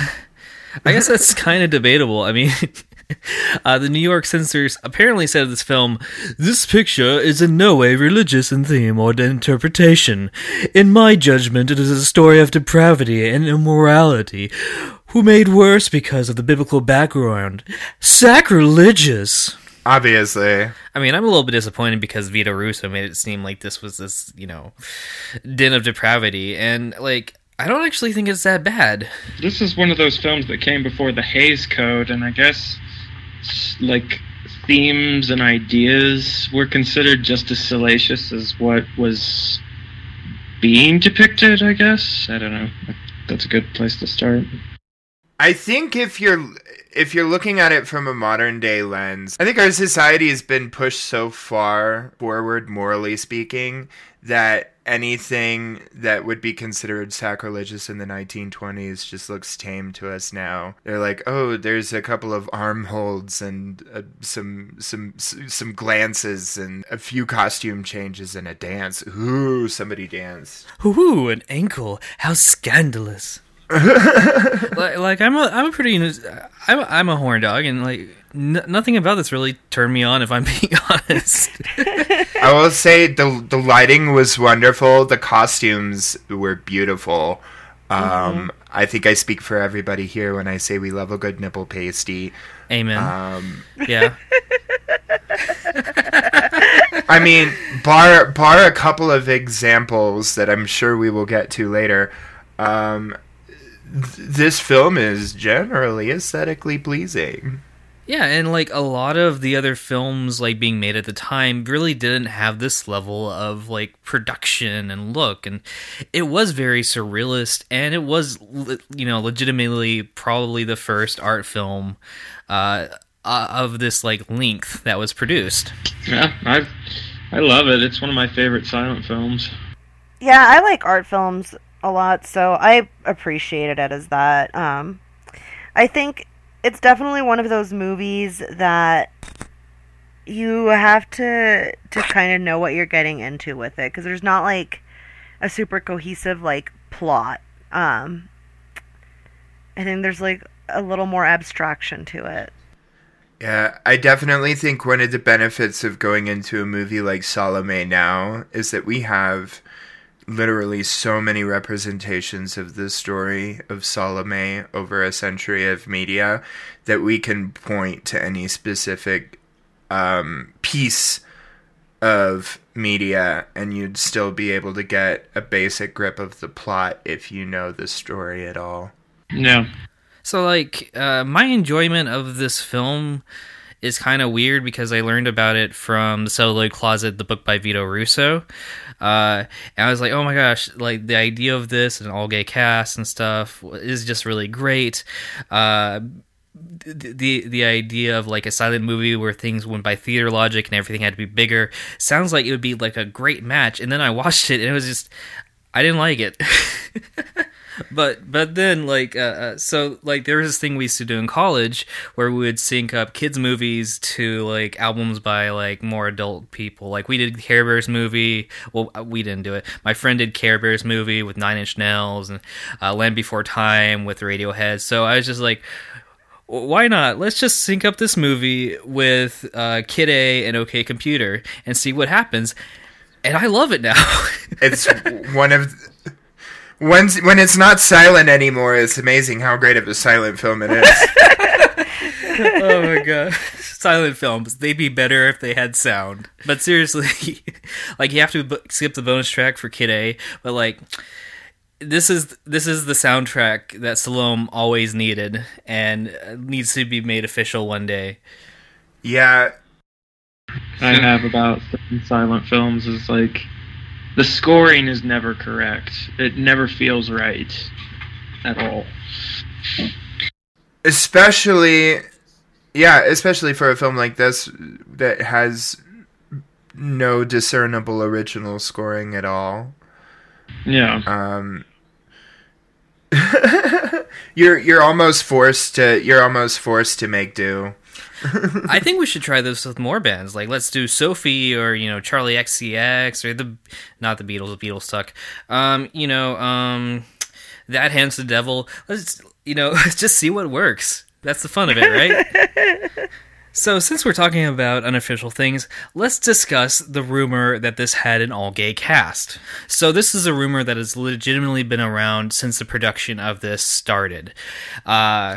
I 0.85 0.93
guess 0.93 1.09
that's 1.09 1.35
kind 1.49 1.63
of 1.63 1.71
debatable. 1.71 2.23
I 2.23 2.33
mean, 2.33 2.51
uh, 3.65 3.79
the 3.79 3.89
New 3.89 3.99
York 3.99 4.27
censors 4.27 4.79
apparently 4.83 5.27
said 5.27 5.43
of 5.43 5.51
this 5.51 5.63
film, 5.63 5.99
"This 6.39 6.67
picture 6.67 7.21
is 7.21 7.43
in 7.43 7.57
no 7.57 7.77
way 7.77 7.97
religious 7.97 8.53
in 8.53 8.65
theme 8.65 8.99
or 8.99 9.13
interpretation. 9.13 10.31
In 10.75 10.93
my 10.93 11.17
judgment, 11.17 11.71
it 11.71 11.79
is 11.79 11.91
a 11.91 12.05
story 12.05 12.41
of 12.41 12.51
depravity 12.51 13.29
and 13.29 13.47
immorality." 13.47 14.51
Who 15.09 15.23
made 15.23 15.49
worse 15.49 15.91
because 15.91 16.31
of 16.31 16.37
the 16.37 16.43
biblical 16.43 16.81
background? 16.81 17.63
Sacrilegious. 18.01 19.55
Obviously. 19.85 20.71
I 20.95 20.99
mean, 21.01 21.15
I'm 21.15 21.25
a 21.25 21.27
little 21.27 21.43
bit 21.43 21.53
disappointed 21.53 22.01
because 22.01 22.29
Vito 22.29 22.51
Russo 22.51 22.89
made 22.89 23.05
it 23.05 23.17
seem 23.17 23.45
like 23.45 23.61
this 23.61 23.83
was 23.83 23.99
this, 23.99 24.33
you 24.37 24.47
know, 24.47 24.73
den 25.55 25.75
of 25.75 25.83
depravity, 25.83 26.57
and 26.57 26.95
like, 26.99 27.35
I 27.63 27.69
don't 27.69 27.87
actually 27.87 28.13
think 28.13 28.29
it's 28.29 28.43
that 28.43 28.65
bad. 28.65 29.09
This 29.41 29.61
is 29.61 29.77
one 29.77 29.93
of 29.93 29.97
those 29.97 30.19
films 30.19 30.49
that 30.49 30.61
came 30.61 30.83
before 30.83 31.13
the 31.13 31.23
Hays 31.23 31.65
Code, 31.65 32.11
and 32.11 32.25
I 32.25 32.33
guess 32.33 32.77
like 33.79 34.19
themes 34.67 35.31
and 35.31 35.41
ideas 35.41 36.49
were 36.53 36.67
considered 36.67 37.23
just 37.23 37.53
as 37.53 37.61
salacious 37.61 38.33
as 38.33 38.59
what 38.59 38.83
was 38.99 39.61
being 40.61 40.99
depicted. 40.99 41.63
I 41.63 41.75
guess 41.75 42.27
I 42.29 42.39
don't 42.39 42.53
know. 42.53 42.69
That's 43.29 43.45
a 43.45 43.49
good 43.49 43.73
place 43.75 43.97
to 44.01 44.09
start. 44.09 44.43
I 45.39 45.53
think 45.53 45.95
if 45.95 46.21
you're 46.21 46.45
if 46.91 47.15
you're 47.15 47.29
looking 47.29 47.61
at 47.61 47.71
it 47.71 47.87
from 47.87 48.09
a 48.09 48.15
modern 48.15 48.59
day 48.59 48.83
lens, 48.83 49.37
I 49.39 49.45
think 49.45 49.59
our 49.59 49.71
society 49.71 50.31
has 50.31 50.43
been 50.43 50.69
pushed 50.69 51.05
so 51.05 51.31
far 51.31 52.13
forward 52.19 52.69
morally 52.69 53.17
speaking 53.17 53.89
that 54.21 54.72
anything 54.87 55.83
that 55.95 56.25
would 56.25 56.41
be 56.41 56.53
considered 56.53 57.13
sacrilegious 57.13 57.89
in 57.89 57.99
the 57.99 58.05
1920s 58.05 59.09
just 59.09 59.29
looks 59.29 59.57
tame 59.57 59.93
to 59.93 60.11
us 60.11 60.33
now. 60.33 60.75
They're 60.85 60.99
like, 60.99 61.23
"Oh, 61.27 61.57
there's 61.57 61.93
a 61.93 62.03
couple 62.03 62.33
of 62.33 62.49
arm 62.53 62.87
holds 62.87 63.41
and 63.43 63.83
uh, 63.93 64.03
some 64.21 64.77
some 64.79 65.15
some 65.19 65.73
glances 65.73 66.59
and 66.59 66.85
a 66.91 66.99
few 66.99 67.27
costume 67.27 67.85
changes 67.85 68.35
and 68.35 68.49
a 68.49 68.55
dance. 68.55 69.05
Ooh, 69.07 69.69
somebody 69.69 70.07
danced." 70.09 70.67
Ooh, 70.85 71.29
an 71.29 71.43
ankle! 71.49 72.01
How 72.19 72.35
scandalous! 72.35 73.41
like, 74.77 74.99
like 74.99 75.21
I'm 75.21 75.35
a 75.37 75.49
I'm 75.53 75.67
a 75.67 75.73
pretty 75.73 75.97
I'm 75.97 76.79
a, 76.79 76.87
I'm 76.89 77.09
a 77.09 77.17
horn 77.17 77.41
dog, 77.41 77.65
and 77.65 77.83
like 77.83 78.09
n- 78.35 78.65
nothing 78.69 78.97
about 78.97 79.15
this 79.17 79.33
really 79.33 79.55
turned 79.71 79.93
me 79.93 80.03
on. 80.03 80.23
If 80.23 80.31
I'm 80.31 80.45
being 80.61 80.73
honest, 80.91 81.51
I 82.41 82.53
will 82.53 82.71
say 82.71 83.07
the 83.07 83.45
the 83.49 83.57
lighting 83.57 84.13
was 84.13 84.39
wonderful. 84.39 85.05
The 85.07 85.19
costumes 85.19 86.17
were 86.29 86.57
beautiful. 86.57 87.41
Um, 87.91 88.51
I 88.71 88.87
think 88.87 89.05
I 89.05 89.13
speak 89.13 89.43
for 89.43 89.59
everybody 89.59 90.07
here 90.07 90.35
when 90.35 90.49
I 90.49 90.57
say 90.57 90.79
we 90.79 90.91
love 90.91 91.11
a 91.13 91.19
good 91.19 91.41
nipple 91.41 91.67
pasty. 91.67 92.33
amen. 92.71 92.97
Um, 92.97 93.63
yeah, 93.87 94.15
I 97.09 97.21
mean, 97.23 97.53
bar 97.85 98.31
bar 98.31 98.65
a 98.65 98.73
couple 98.73 99.11
of 99.11 99.29
examples 99.29 100.35
that 100.37 100.49
I'm 100.49 100.67
sure 100.67 100.97
we 100.97 101.11
will 101.11 101.27
get 101.27 101.51
to 101.51 101.69
later. 101.69 102.11
Um, 102.59 103.15
this 103.93 104.59
film 104.59 104.97
is 104.97 105.35
generally 105.35 106.11
aesthetically 106.11 106.79
pleasing. 106.79 107.61
yeah, 108.07 108.25
and 108.25 108.51
like 108.51 108.71
a 108.73 108.81
lot 108.81 109.17
of 109.19 109.43
the 109.43 109.55
other 109.55 109.75
films 109.77 110.41
like 110.41 110.59
being 110.59 110.81
made 110.81 110.97
at 110.97 111.05
the 111.05 111.13
time 111.13 111.63
really 111.65 111.93
didn't 111.93 112.27
have 112.27 112.59
this 112.59 112.89
level 112.89 113.31
of 113.31 113.69
like 113.69 114.03
production 114.03 114.91
and 114.91 115.15
look, 115.15 115.47
and 115.47 115.61
it 116.13 116.23
was 116.23 116.53
very 116.53 116.83
surrealist, 116.83 117.65
and 117.71 117.95
it 117.95 118.03
was 118.03 118.39
you 118.97 119.05
know 119.05 119.21
legitimately 119.21 120.03
probably 120.03 120.65
the 120.65 120.77
first 120.77 121.21
art 121.21 121.45
film 121.45 121.99
uh, 122.49 122.89
uh, 123.25 123.47
of 123.51 123.79
this 123.79 124.03
like 124.03 124.29
length 124.31 124.83
that 124.85 124.99
was 124.99 125.13
produced. 125.13 125.73
Yeah, 126.09 126.33
I 126.45 126.67
I 127.31 127.41
love 127.41 127.69
it. 127.69 127.83
It's 127.83 128.01
one 128.01 128.09
of 128.11 128.17
my 128.17 128.29
favorite 128.29 128.67
silent 128.67 129.05
films. 129.05 129.51
Yeah, 130.21 130.47
I 130.49 130.61
like 130.61 130.85
art 130.87 131.07
films 131.07 131.55
a 131.83 131.91
lot, 131.91 132.27
so 132.27 132.53
I 132.53 132.89
appreciated 133.05 133.79
it 133.79 133.93
as 133.93 134.09
that. 134.09 134.55
Um, 134.55 135.01
I 135.75 135.87
think 135.87 136.27
it's 136.63 136.81
definitely 136.81 137.23
one 137.23 137.41
of 137.41 137.49
those 137.49 137.73
movies 137.73 138.43
that 138.51 139.11
you 140.27 140.67
have 140.67 141.11
to 141.11 141.73
to 141.91 142.03
kind 142.03 142.33
of 142.33 142.41
know 142.41 142.59
what 142.59 142.75
you're 142.75 142.87
getting 142.87 143.19
into 143.21 143.57
with 143.57 143.79
it 143.79 143.93
because 143.93 144.05
there's 144.05 144.23
not 144.23 144.43
like 144.43 144.81
a 145.41 145.49
super 145.49 145.81
cohesive 145.81 146.43
like 146.43 146.73
plot. 146.91 147.41
Um, 147.73 148.29
I 149.77 149.85
think 149.85 150.03
there's 150.03 150.21
like 150.21 150.45
a 150.69 150.83
little 150.83 151.07
more 151.07 151.25
abstraction 151.25 152.05
to 152.07 152.25
it. 152.25 152.53
Yeah, 153.41 153.79
I 153.85 153.97
definitely 153.97 154.55
think 154.55 154.87
one 154.87 155.01
of 155.01 155.11
the 155.11 155.19
benefits 155.19 155.83
of 155.83 155.99
going 155.99 156.29
into 156.29 156.63
a 156.63 156.67
movie 156.67 157.01
like 157.01 157.25
Salome 157.25 157.85
now 157.85 158.45
is 158.53 158.71
that 158.71 158.87
we 158.87 159.01
have 159.01 159.61
literally 160.27 160.83
so 160.83 161.21
many 161.21 161.45
representations 161.45 162.57
of 162.57 162.75
the 162.75 162.91
story 162.91 163.61
of 163.69 163.85
Salome 163.85 164.63
over 164.73 165.03
a 165.03 165.13
century 165.13 165.69
of 165.69 165.87
media 165.87 166.43
that 166.85 167.01
we 167.01 167.19
can 167.19 167.51
point 167.51 168.05
to 168.07 168.23
any 168.23 168.49
specific 168.49 169.41
um, 169.91 170.53
piece 170.63 171.21
of 172.01 172.59
media 172.75 173.47
and 173.55 173.77
you'd 173.77 173.97
still 173.97 174.33
be 174.33 174.51
able 174.51 174.75
to 174.75 174.83
get 174.83 175.29
a 175.35 175.41
basic 175.41 175.95
grip 175.95 176.19
of 176.19 176.41
the 176.41 176.49
plot 176.49 177.01
if 177.05 177.31
you 177.31 177.45
know 177.45 177.71
the 177.71 177.87
story 177.87 178.47
at 178.47 178.57
all. 178.57 178.91
Yeah. 179.31 179.67
So, 180.23 180.45
like, 180.45 180.91
uh, 180.97 181.25
my 181.25 181.45
enjoyment 181.45 182.09
of 182.09 182.37
this 182.37 182.61
film 182.61 183.23
is 183.83 183.99
kind 183.99 184.23
of 184.23 184.31
weird 184.31 184.65
because 184.65 184.93
I 184.93 185.01
learned 185.01 185.27
about 185.27 185.57
it 185.57 185.75
from 185.75 186.25
The 186.25 186.31
Celluloid 186.31 186.73
Closet, 186.73 187.19
the 187.19 187.25
book 187.25 187.45
by 187.45 187.59
Vito 187.59 187.85
Russo. 187.85 188.45
Uh, 189.01 189.45
and 189.77 189.87
I 189.87 189.91
was 189.91 190.01
like, 190.01 190.13
oh 190.13 190.23
my 190.23 190.35
gosh, 190.35 190.75
like, 190.77 191.07
the 191.07 191.17
idea 191.17 191.57
of 191.57 191.69
this 191.69 192.01
and 192.01 192.11
all 192.11 192.29
gay 192.29 192.45
cast 192.45 192.97
and 192.97 193.07
stuff 193.07 193.63
is 193.65 194.05
just 194.05 194.25
really 194.25 194.47
great. 194.47 195.03
Uh, 195.51 196.01
the 196.85 197.47
the 197.49 197.65
idea 197.65 198.19
of 198.19 198.27
like 198.27 198.45
a 198.45 198.51
silent 198.51 198.85
movie 198.85 199.17
where 199.17 199.33
things 199.33 199.67
went 199.67 199.83
by 199.83 199.97
theater 199.97 200.31
logic 200.31 200.69
and 200.69 200.75
everything 200.75 201.01
had 201.01 201.15
to 201.15 201.17
be 201.17 201.25
bigger 201.25 201.71
sounds 201.97 202.33
like 202.33 202.45
it 202.45 202.51
would 202.51 202.61
be 202.61 202.75
like 202.75 202.97
a 202.97 203.07
great 203.07 203.43
match 203.43 203.81
and 203.81 203.91
then 203.91 204.03
i 204.03 204.11
watched 204.11 204.51
it 204.51 204.61
and 204.61 204.69
it 204.69 204.73
was 204.73 204.87
just 204.87 205.09
i 205.73 205.83
didn't 205.83 205.99
like 205.99 206.21
it 206.21 206.37
but 207.91 208.31
but 208.31 208.55
then 208.55 208.87
like 208.87 209.17
uh, 209.17 209.21
uh, 209.21 209.59
so 209.59 209.99
like 210.03 210.25
there 210.25 210.39
was 210.39 210.49
this 210.49 210.59
thing 210.59 210.77
we 210.77 210.85
used 210.85 210.99
to 210.99 211.05
do 211.05 211.19
in 211.19 211.27
college 211.27 211.87
where 212.15 212.31
we 212.31 212.39
would 212.39 212.59
sync 212.59 212.93
up 212.95 213.15
kids 213.15 213.39
movies 213.39 213.99
to 213.99 214.47
like 214.47 214.79
albums 214.79 215.19
by 215.19 215.51
like 215.51 215.83
more 215.83 216.09
adult 216.09 216.51
people 216.51 216.91
like 216.91 217.09
we 217.09 217.17
did 217.17 217.39
care 217.39 217.65
bears 217.65 217.89
movie 217.89 218.49
well 218.73 218.91
uh, 218.97 219.03
we 219.03 219.23
didn't 219.23 219.43
do 219.43 219.55
it 219.55 219.65
my 219.85 219.95
friend 219.95 220.19
did 220.19 220.35
care 220.35 220.59
bears 220.59 220.85
movie 220.85 221.23
with 221.23 221.37
nine 221.37 221.57
inch 221.57 221.79
nails 221.79 222.31
and 222.31 222.41
uh, 222.81 222.95
land 222.95 223.15
before 223.15 223.43
time 223.43 224.05
with 224.05 224.21
radiohead 224.21 224.81
so 224.81 225.05
i 225.05 225.17
was 225.17 225.27
just 225.27 225.41
like 225.41 225.63
why 226.53 226.87
not? 226.87 227.19
Let's 227.19 227.41
just 227.41 227.61
sync 227.61 227.83
up 227.83 227.97
this 227.97 228.15
movie 228.15 228.77
with 228.85 229.49
uh, 229.55 229.83
Kid 229.89 230.11
A 230.11 230.45
and 230.45 230.55
OK 230.55 230.85
Computer 230.85 231.43
and 231.65 231.75
see 231.75 231.95
what 231.95 232.09
happens. 232.09 232.55
And 233.25 233.37
I 233.37 233.47
love 233.47 233.73
it 233.73 233.81
now. 233.81 233.95
it's 234.61 234.87
one 235.35 235.53
of 235.53 235.73
when 236.83 237.09
when 237.23 237.39
it's 237.39 237.57
not 237.57 237.81
silent 237.81 238.29
anymore. 238.29 238.75
It's 238.75 238.99
amazing 238.99 239.41
how 239.41 239.57
great 239.57 239.77
of 239.77 239.87
a 239.87 239.95
silent 239.95 240.41
film 240.41 240.63
it 240.63 240.71
is. 240.71 240.89
oh 242.39 242.83
my 242.83 243.03
god, 243.03 243.35
silent 243.35 244.17
films. 244.17 244.57
They'd 244.57 244.77
be 244.77 244.89
better 244.89 245.29
if 245.29 245.39
they 245.39 245.55
had 245.55 245.77
sound. 245.77 246.29
But 246.45 246.61
seriously, 246.61 247.43
like 247.99 248.13
you 248.13 248.21
have 248.21 248.33
to 248.33 248.61
skip 248.69 248.95
the 248.95 249.03
bonus 249.03 249.29
track 249.29 249.59
for 249.59 249.69
Kid 249.69 249.91
A, 249.91 250.17
but 250.43 250.53
like 250.53 250.79
this 251.79 252.11
is 252.11 252.37
this 252.45 252.67
is 252.67 252.87
the 252.87 252.95
soundtrack 252.95 253.81
that 253.81 253.99
Salome 253.99 254.49
always 254.53 254.95
needed 254.95 255.45
and 255.67 256.17
uh, 256.27 256.35
needs 256.37 256.75
to 256.75 256.85
be 256.85 257.01
made 257.01 257.25
official 257.25 257.69
one 257.69 257.87
day. 257.87 258.19
Yeah, 259.03 259.53
I 260.81 260.95
have 260.95 261.25
about 261.25 261.61
silent 262.07 262.47
films 262.47 262.87
is 262.87 263.09
like 263.09 263.39
the 264.17 264.25
scoring 264.25 264.89
is 264.89 265.03
never 265.03 265.35
correct. 265.35 265.93
It 266.19 266.37
never 266.37 266.69
feels 266.69 267.11
right 267.11 267.53
at 268.45 268.59
all. 268.59 268.85
Especially 270.85 271.99
yeah, 272.75 273.03
especially 273.05 273.53
for 273.53 273.71
a 273.71 273.77
film 273.77 273.97
like 273.97 274.17
this 274.17 274.51
that 274.87 275.21
has 275.23 275.81
no 276.75 277.25
discernible 277.25 278.03
original 278.03 278.59
scoring 278.59 279.15
at 279.15 279.25
all. 279.25 279.75
Yeah. 280.65 281.03
Um 281.07 281.65
you're 284.35 284.59
you're 284.59 284.83
almost 284.83 285.23
forced 285.25 285.75
to 285.77 286.03
you're 286.03 286.23
almost 286.23 286.59
forced 286.59 286.99
to 287.01 287.09
make 287.09 287.35
do. 287.35 287.75
I 288.69 288.81
think 288.81 288.99
we 288.99 289.07
should 289.07 289.23
try 289.23 289.41
this 289.41 289.65
with 289.65 289.79
more 289.79 290.01
bands. 290.01 290.35
Like 290.35 290.49
let's 290.49 290.71
do 290.71 290.87
Sophie 290.87 291.55
or 291.55 291.75
you 291.75 291.91
know 291.91 292.01
Charli 292.01 292.39
XCX 292.39 293.25
or 293.25 293.35
the 293.35 293.57
not 294.01 294.19
the 294.19 294.25
Beatles. 294.25 294.59
The 294.59 294.69
Beatles 294.69 294.83
suck. 294.83 295.13
Um, 295.49 295.89
you 295.93 296.07
know, 296.07 296.37
um, 296.37 297.05
that 297.69 297.91
hands 297.91 298.17
the 298.17 298.25
devil. 298.25 298.69
Let's 298.89 299.21
you 299.45 299.55
know 299.55 299.71
let's 299.71 299.95
just 300.01 300.17
see 300.17 300.31
what 300.31 300.51
works. 300.51 301.05
That's 301.23 301.43
the 301.43 301.49
fun 301.49 301.71
of 301.71 301.77
it, 301.79 301.89
right? 301.89 303.09
So, 303.55 303.79
since 303.81 304.03
we're 304.03 304.15
talking 304.15 304.47
about 304.47 304.83
unofficial 304.83 305.31
things, 305.31 305.69
let's 305.95 306.19
discuss 306.19 306.79
the 306.79 307.03
rumor 307.03 307.59
that 307.59 307.77
this 307.77 307.93
had 307.93 308.23
an 308.23 308.33
all 308.33 308.51
gay 308.51 308.73
cast. 308.73 309.39
So, 309.69 309.93
this 309.93 310.15
is 310.15 310.25
a 310.25 310.33
rumor 310.33 310.65
that 310.65 310.79
has 310.79 310.97
legitimately 310.97 311.63
been 311.63 311.81
around 311.81 312.33
since 312.33 312.59
the 312.59 312.65
production 312.65 313.21
of 313.21 313.41
this 313.41 313.63
started. 313.63 314.33
Uh, 314.87 315.37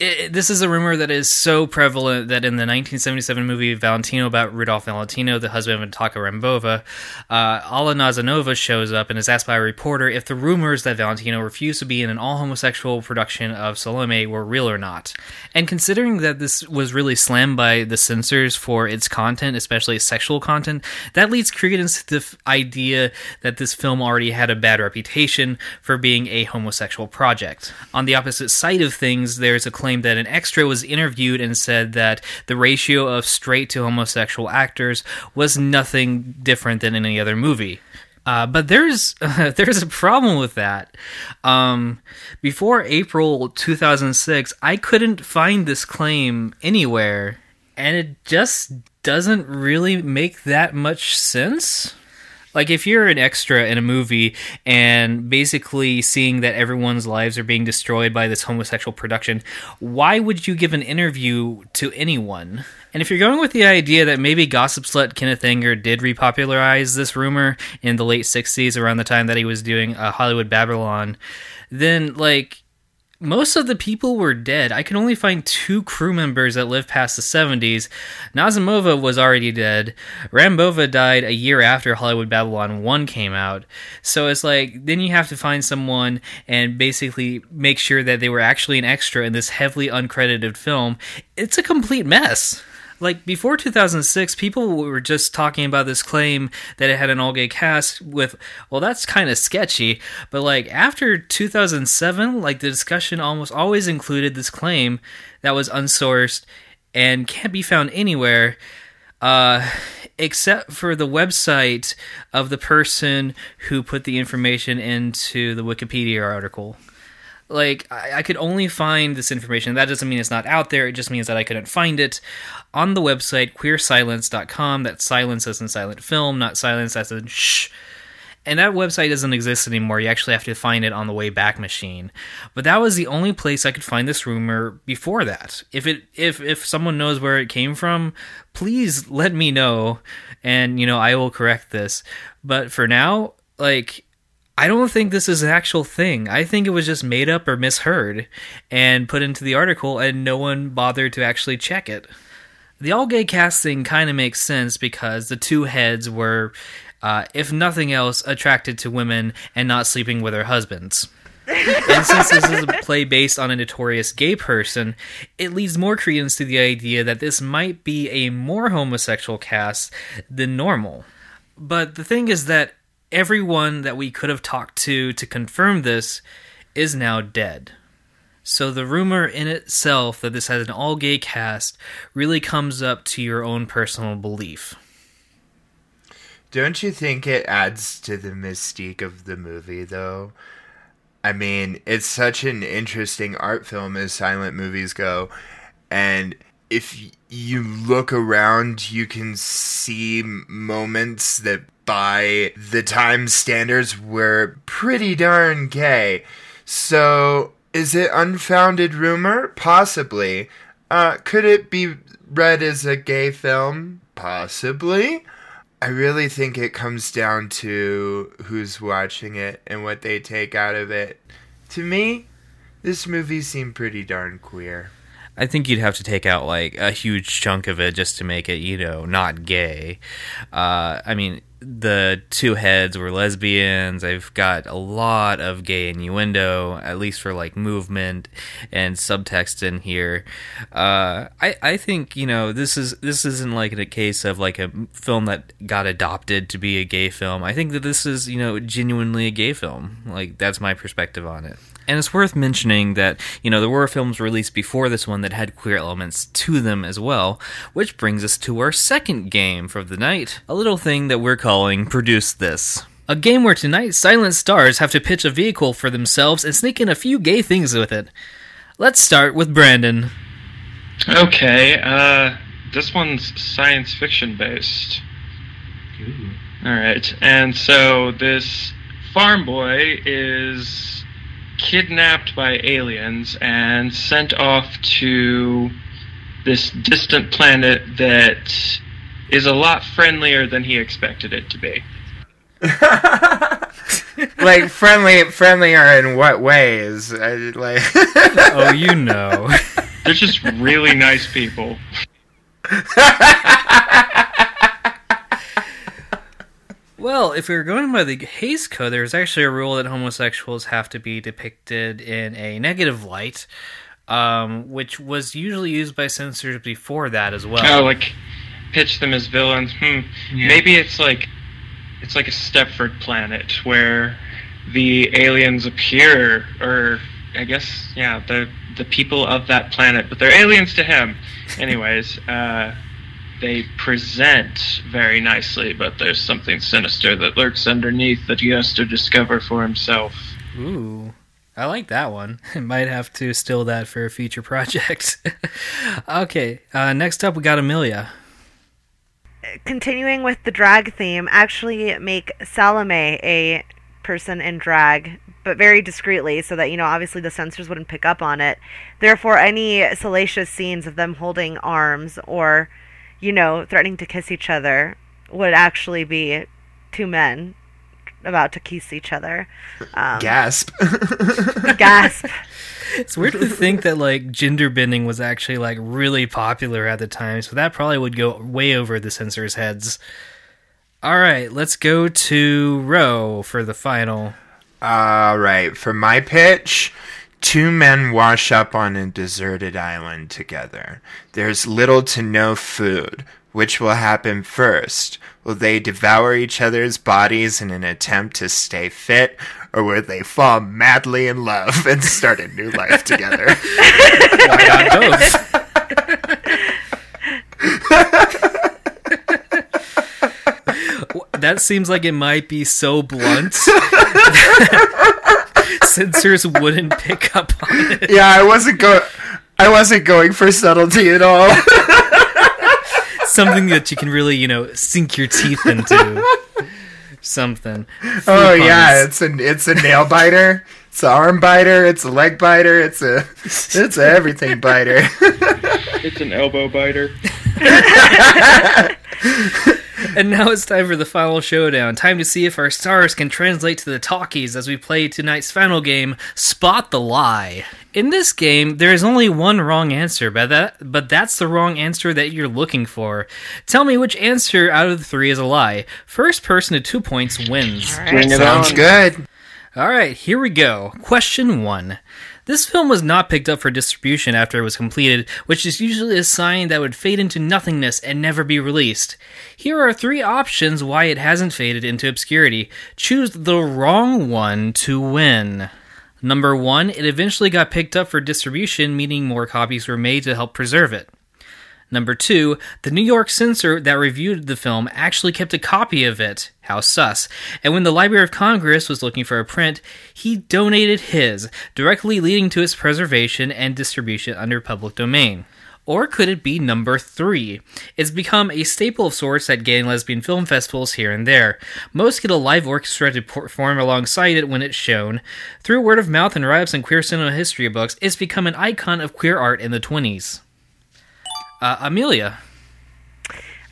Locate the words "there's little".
391.34-392.02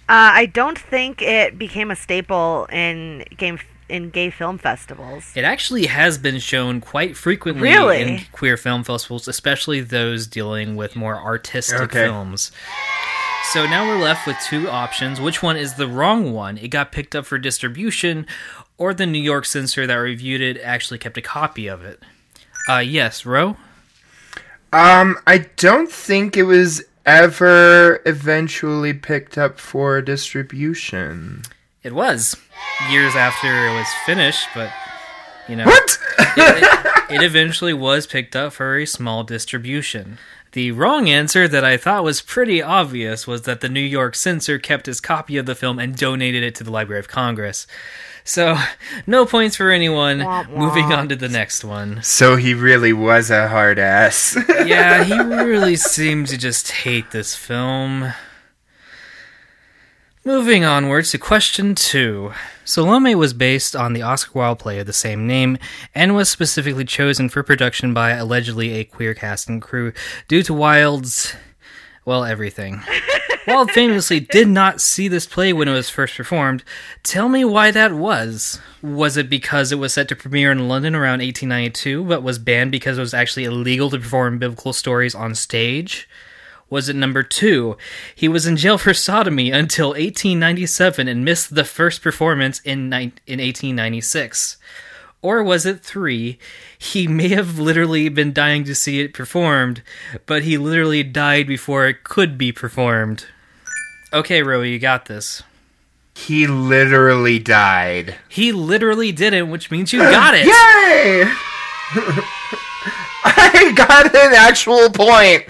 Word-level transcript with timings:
Uh, 0.09 0.35
I 0.35 0.47
don't 0.47 0.79
think 0.79 1.23
it 1.23 1.59
became 1.59 1.91
a 1.91 1.97
staple 1.97 2.67
in 2.73 3.25
game 3.37 3.59
in 3.89 4.11
gay 4.11 4.31
film 4.31 4.59
festivals. 4.59 5.33
It 5.35 5.45
actually 5.45 5.87
has 5.87 6.17
been 6.19 6.39
shown 6.39 6.81
quite 6.81 7.17
frequently 7.17 7.63
Really? 7.69 8.01
in 8.01 8.21
queer 8.33 8.57
film 8.57 8.85
festivals, 8.85 9.29
especially 9.29 9.81
those 9.81 10.27
dealing 10.27 10.77
with 10.77 10.97
more 10.97 11.17
artistic 11.17 11.81
Okay. 11.83 12.05
films. 12.05 12.51
So 13.53 13.67
now 13.67 13.87
we're 13.87 13.99
left 14.03 14.27
with 14.27 14.37
two 14.49 14.69
options. 14.71 15.21
Which 15.21 15.43
one 15.43 15.57
is 15.57 15.75
the 15.75 15.87
wrong 15.89 16.33
one? 16.33 16.57
It 16.59 16.69
got 16.69 16.91
picked 16.93 17.15
up 17.15 17.27
for 17.27 17.39
distribution, 17.39 18.27
or 18.79 18.95
the 18.95 19.05
New 19.05 19.21
York 19.21 19.45
censor 19.45 19.87
that 19.87 19.95
reviewed 19.95 20.41
it 20.41 20.59
actually 20.63 20.99
kept 20.99 21.19
a 21.19 21.23
copy 21.23 21.67
of 21.67 21.85
it? 21.85 22.01
Uh, 22.69 22.79
yes, 22.79 23.27
Row? 23.27 23.57
Um, 24.73 25.19
I 25.27 25.39
don't 25.57 25.91
think 25.91 26.37
it 26.37 26.45
was 26.45 26.83
ever 27.05 28.01
eventually 28.07 28.95
picked 28.95 29.37
up 29.37 29.59
for 29.59 30.01
distribution. 30.03 31.43
It 31.83 31.93
was 31.93 32.37
years 32.91 33.15
after 33.17 33.49
it 33.49 33.75
was 33.75 33.89
finished, 34.07 34.47
but 34.55 34.73
you 35.49 35.57
know, 35.57 35.65
What? 35.65 35.99
it, 36.19 37.11
it 37.11 37.23
eventually 37.23 37.73
was 37.75 38.07
picked 38.07 38.37
up 38.37 38.53
for 38.53 38.77
a 38.79 38.87
small 38.87 39.25
distribution. 39.25 40.19
The 40.53 40.71
wrong 40.71 41.09
answer 41.09 41.49
that 41.49 41.65
I 41.65 41.77
thought 41.77 42.05
was 42.05 42.21
pretty 42.21 42.63
obvious 42.63 43.27
was 43.27 43.43
that 43.43 43.63
the 43.63 43.69
New 43.71 43.81
York 43.81 44.15
censor 44.15 44.59
kept 44.59 44.87
his 44.87 45.01
copy 45.01 45.39
of 45.39 45.47
the 45.47 45.55
film 45.55 45.79
and 45.79 45.97
donated 45.97 46.43
it 46.43 46.55
to 46.57 46.65
the 46.65 46.71
Library 46.71 47.01
of 47.01 47.09
Congress. 47.09 47.67
So, 48.25 48.57
no 49.07 49.27
points 49.27 49.57
for 49.57 49.71
anyone. 49.71 50.19
Womp 50.21 50.47
womp. 50.47 50.57
Moving 50.57 50.93
on 50.93 51.09
to 51.09 51.17
the 51.17 51.29
next 51.29 51.65
one. 51.65 52.01
so 52.03 52.37
he 52.37 52.55
really 52.55 52.93
was 52.93 53.31
a 53.31 53.49
hard 53.49 53.79
ass. 53.79 54.37
Yeah, 54.67 55.03
he 55.03 55.19
really 55.19 55.75
seemed 55.77 56.29
to 56.29 56.39
just 56.39 56.71
hate 56.71 57.11
this 57.11 57.35
film. 57.35 58.13
Moving 60.25 60.65
onwards 60.65 61.11
to 61.11 61.19
question 61.19 61.75
two. 61.75 62.33
Salome 62.65 63.17
was 63.17 63.35
based 63.35 63.75
on 63.75 63.93
the 63.93 64.03
Oscar 64.03 64.39
Wilde 64.39 64.61
play 64.61 64.79
of 64.79 64.87
the 64.87 64.93
same 64.93 65.27
name 65.27 65.59
and 65.97 66.15
was 66.15 66.31
specifically 66.31 66.85
chosen 66.85 67.29
for 67.29 67.43
production 67.43 67.93
by 67.93 68.11
allegedly 68.13 68.75
a 68.75 68.85
queer 68.85 69.15
cast 69.15 69.49
and 69.49 69.61
crew 69.61 69.93
due 70.29 70.45
to 70.45 70.55
Wilde's, 70.55 71.35
well, 72.05 72.25
everything. 72.25 72.83
Wilde 73.47 73.73
famously 73.73 74.21
did 74.21 74.49
not 74.49 74.81
see 74.81 75.09
this 75.09 75.27
play 75.27 75.53
when 75.53 75.67
it 75.67 75.73
was 75.73 75.91
first 75.91 76.17
performed. 76.17 76.63
Tell 77.03 77.29
me 77.29 77.45
why 77.45 77.71
that 77.73 77.93
was. 77.93 78.61
Was 78.83 79.17
it 79.17 79.29
because 79.29 79.73
it 79.73 79.79
was 79.79 79.93
set 79.95 80.09
to 80.09 80.17
premiere 80.17 80.53
in 80.53 80.69
London 80.69 80.95
around 80.95 81.19
1892 81.21 82.05
but 82.05 82.23
was 82.23 82.39
banned 82.39 82.71
because 82.71 82.99
it 82.99 83.01
was 83.01 83.15
actually 83.15 83.45
illegal 83.45 83.91
to 83.91 83.99
perform 83.99 84.39
biblical 84.39 84.73
stories 84.73 85.15
on 85.15 85.35
stage? 85.35 86.09
Was 86.71 86.89
it 86.89 86.97
number 86.97 87.23
two? 87.23 87.77
He 88.15 88.29
was 88.29 88.47
in 88.47 88.57
jail 88.57 88.79
for 88.79 88.95
sodomy 88.95 89.51
until 89.51 89.89
1897 89.89 91.07
and 91.07 91.25
missed 91.25 91.55
the 91.55 91.65
first 91.65 92.01
performance 92.01 92.61
in, 92.61 92.89
ni- 92.89 93.13
in 93.27 93.41
1896. 93.41 94.57
Or 95.23 95.43
was 95.43 95.65
it 95.65 95.81
three? 95.85 96.39
He 96.77 97.07
may 97.07 97.29
have 97.29 97.59
literally 97.59 98.09
been 98.09 98.33
dying 98.33 98.65
to 98.65 98.75
see 98.75 99.01
it 99.01 99.15
performed, 99.15 99.83
but 100.27 100.43
he 100.43 100.59
literally 100.59 101.05
died 101.05 101.47
before 101.47 101.87
it 101.87 102.03
could 102.03 102.37
be 102.37 102.51
performed. 102.51 103.27
Okay, 104.13 104.43
Row, 104.43 104.63
you 104.63 104.79
got 104.81 105.07
this. 105.07 105.43
he 106.15 106.47
literally 106.47 107.39
died. 107.39 108.17
He 108.29 108.51
literally 108.53 109.13
didn't, 109.13 109.49
which 109.51 109.71
means 109.71 109.93
you 109.93 110.01
got 110.01 110.35
it. 110.37 110.45
Yay! 110.47 111.25
I 113.25 113.73
got 113.77 114.07
an 114.15 114.35
actual 114.35 114.91
point. 114.91 115.45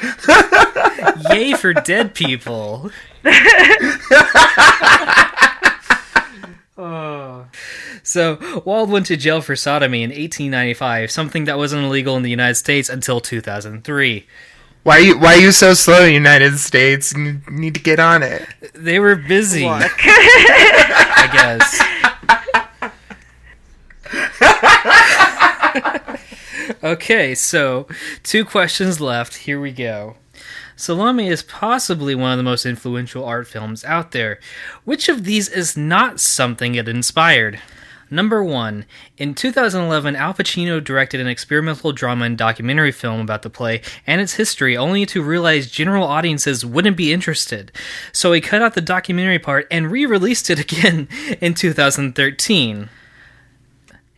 Yay 1.33 1.55
for 1.55 1.73
dead 1.73 2.15
people. 2.15 2.91
Oh. 6.77 7.47
So, 8.03 8.63
Wilde 8.65 8.91
went 8.91 9.07
to 9.07 9.17
jail 9.17 9.43
for 9.43 9.55
sodomy 9.55 10.03
in 10.03 10.11
1895, 10.11 11.11
something 11.11 11.45
that 11.45 11.59
wasn't 11.59 11.85
illegal 11.85 12.17
in 12.17 12.23
the 12.23 12.31
United 12.31 12.55
States 12.55 12.89
until 12.89 13.21
2003. 13.21 14.27
Why 14.83 14.99
you 14.99 15.19
why 15.19 15.35
are 15.35 15.41
you 15.41 15.53
so 15.53 15.75
slow, 15.75 16.05
United 16.05 16.59
States? 16.59 17.15
You 17.15 17.41
need 17.49 17.75
to 17.75 17.81
get 17.81 18.01
on 18.01 18.25
it. 18.25 18.49
They 18.75 18.99
were 18.99 19.15
busy, 19.15 19.65
I 19.69 19.89
guess. 21.33 21.81
okay, 26.83 27.35
so 27.37 27.87
two 28.25 28.45
questions 28.45 29.01
left. 29.01 29.37
Here 29.37 29.61
we 29.61 29.71
go. 29.71 30.17
Salome 30.77 31.29
is 31.29 31.43
possibly 31.43 32.15
one 32.15 32.33
of 32.33 32.39
the 32.39 32.43
most 32.43 32.67
influential 32.67 33.25
art 33.25 33.47
films 33.47 33.85
out 33.85 34.13
there. 34.13 34.39
Which 34.85 35.09
of 35.09 35.25
these 35.25 35.49
is 35.49 35.77
not 35.77 36.21
something 36.21 36.75
it 36.75 36.89
inspired? 36.89 37.61
Number 38.13 38.45
one, 38.45 38.85
in 39.17 39.35
2011, 39.35 40.17
Al 40.17 40.35
Pacino 40.35 40.85
directed 40.85 41.19
an 41.19 41.29
experimental 41.29 41.93
drama 41.93 42.27
and 42.27 42.37
documentary 42.37 42.93
film 42.93 43.23
about 43.23 43.41
the 43.41 43.49
play 43.49 43.81
and 44.07 44.21
its 44.21 44.35
history, 44.35 44.77
only 44.77 45.07
to 45.07 45.23
realize 45.23 45.71
general 45.71 46.07
audiences 46.07 46.67
wouldn't 46.67 46.99
be 46.99 47.11
interested. 47.11 47.73
So 48.13 48.33
he 48.33 48.43
cut 48.43 48.61
out 48.61 48.75
the 48.75 48.83
documentary 48.83 49.39
part 49.39 49.67
and 49.71 49.91
re 49.91 50.05
released 50.05 50.51
it 50.51 50.59
again 50.73 51.09
in 51.41 51.55
2013. 51.55 52.91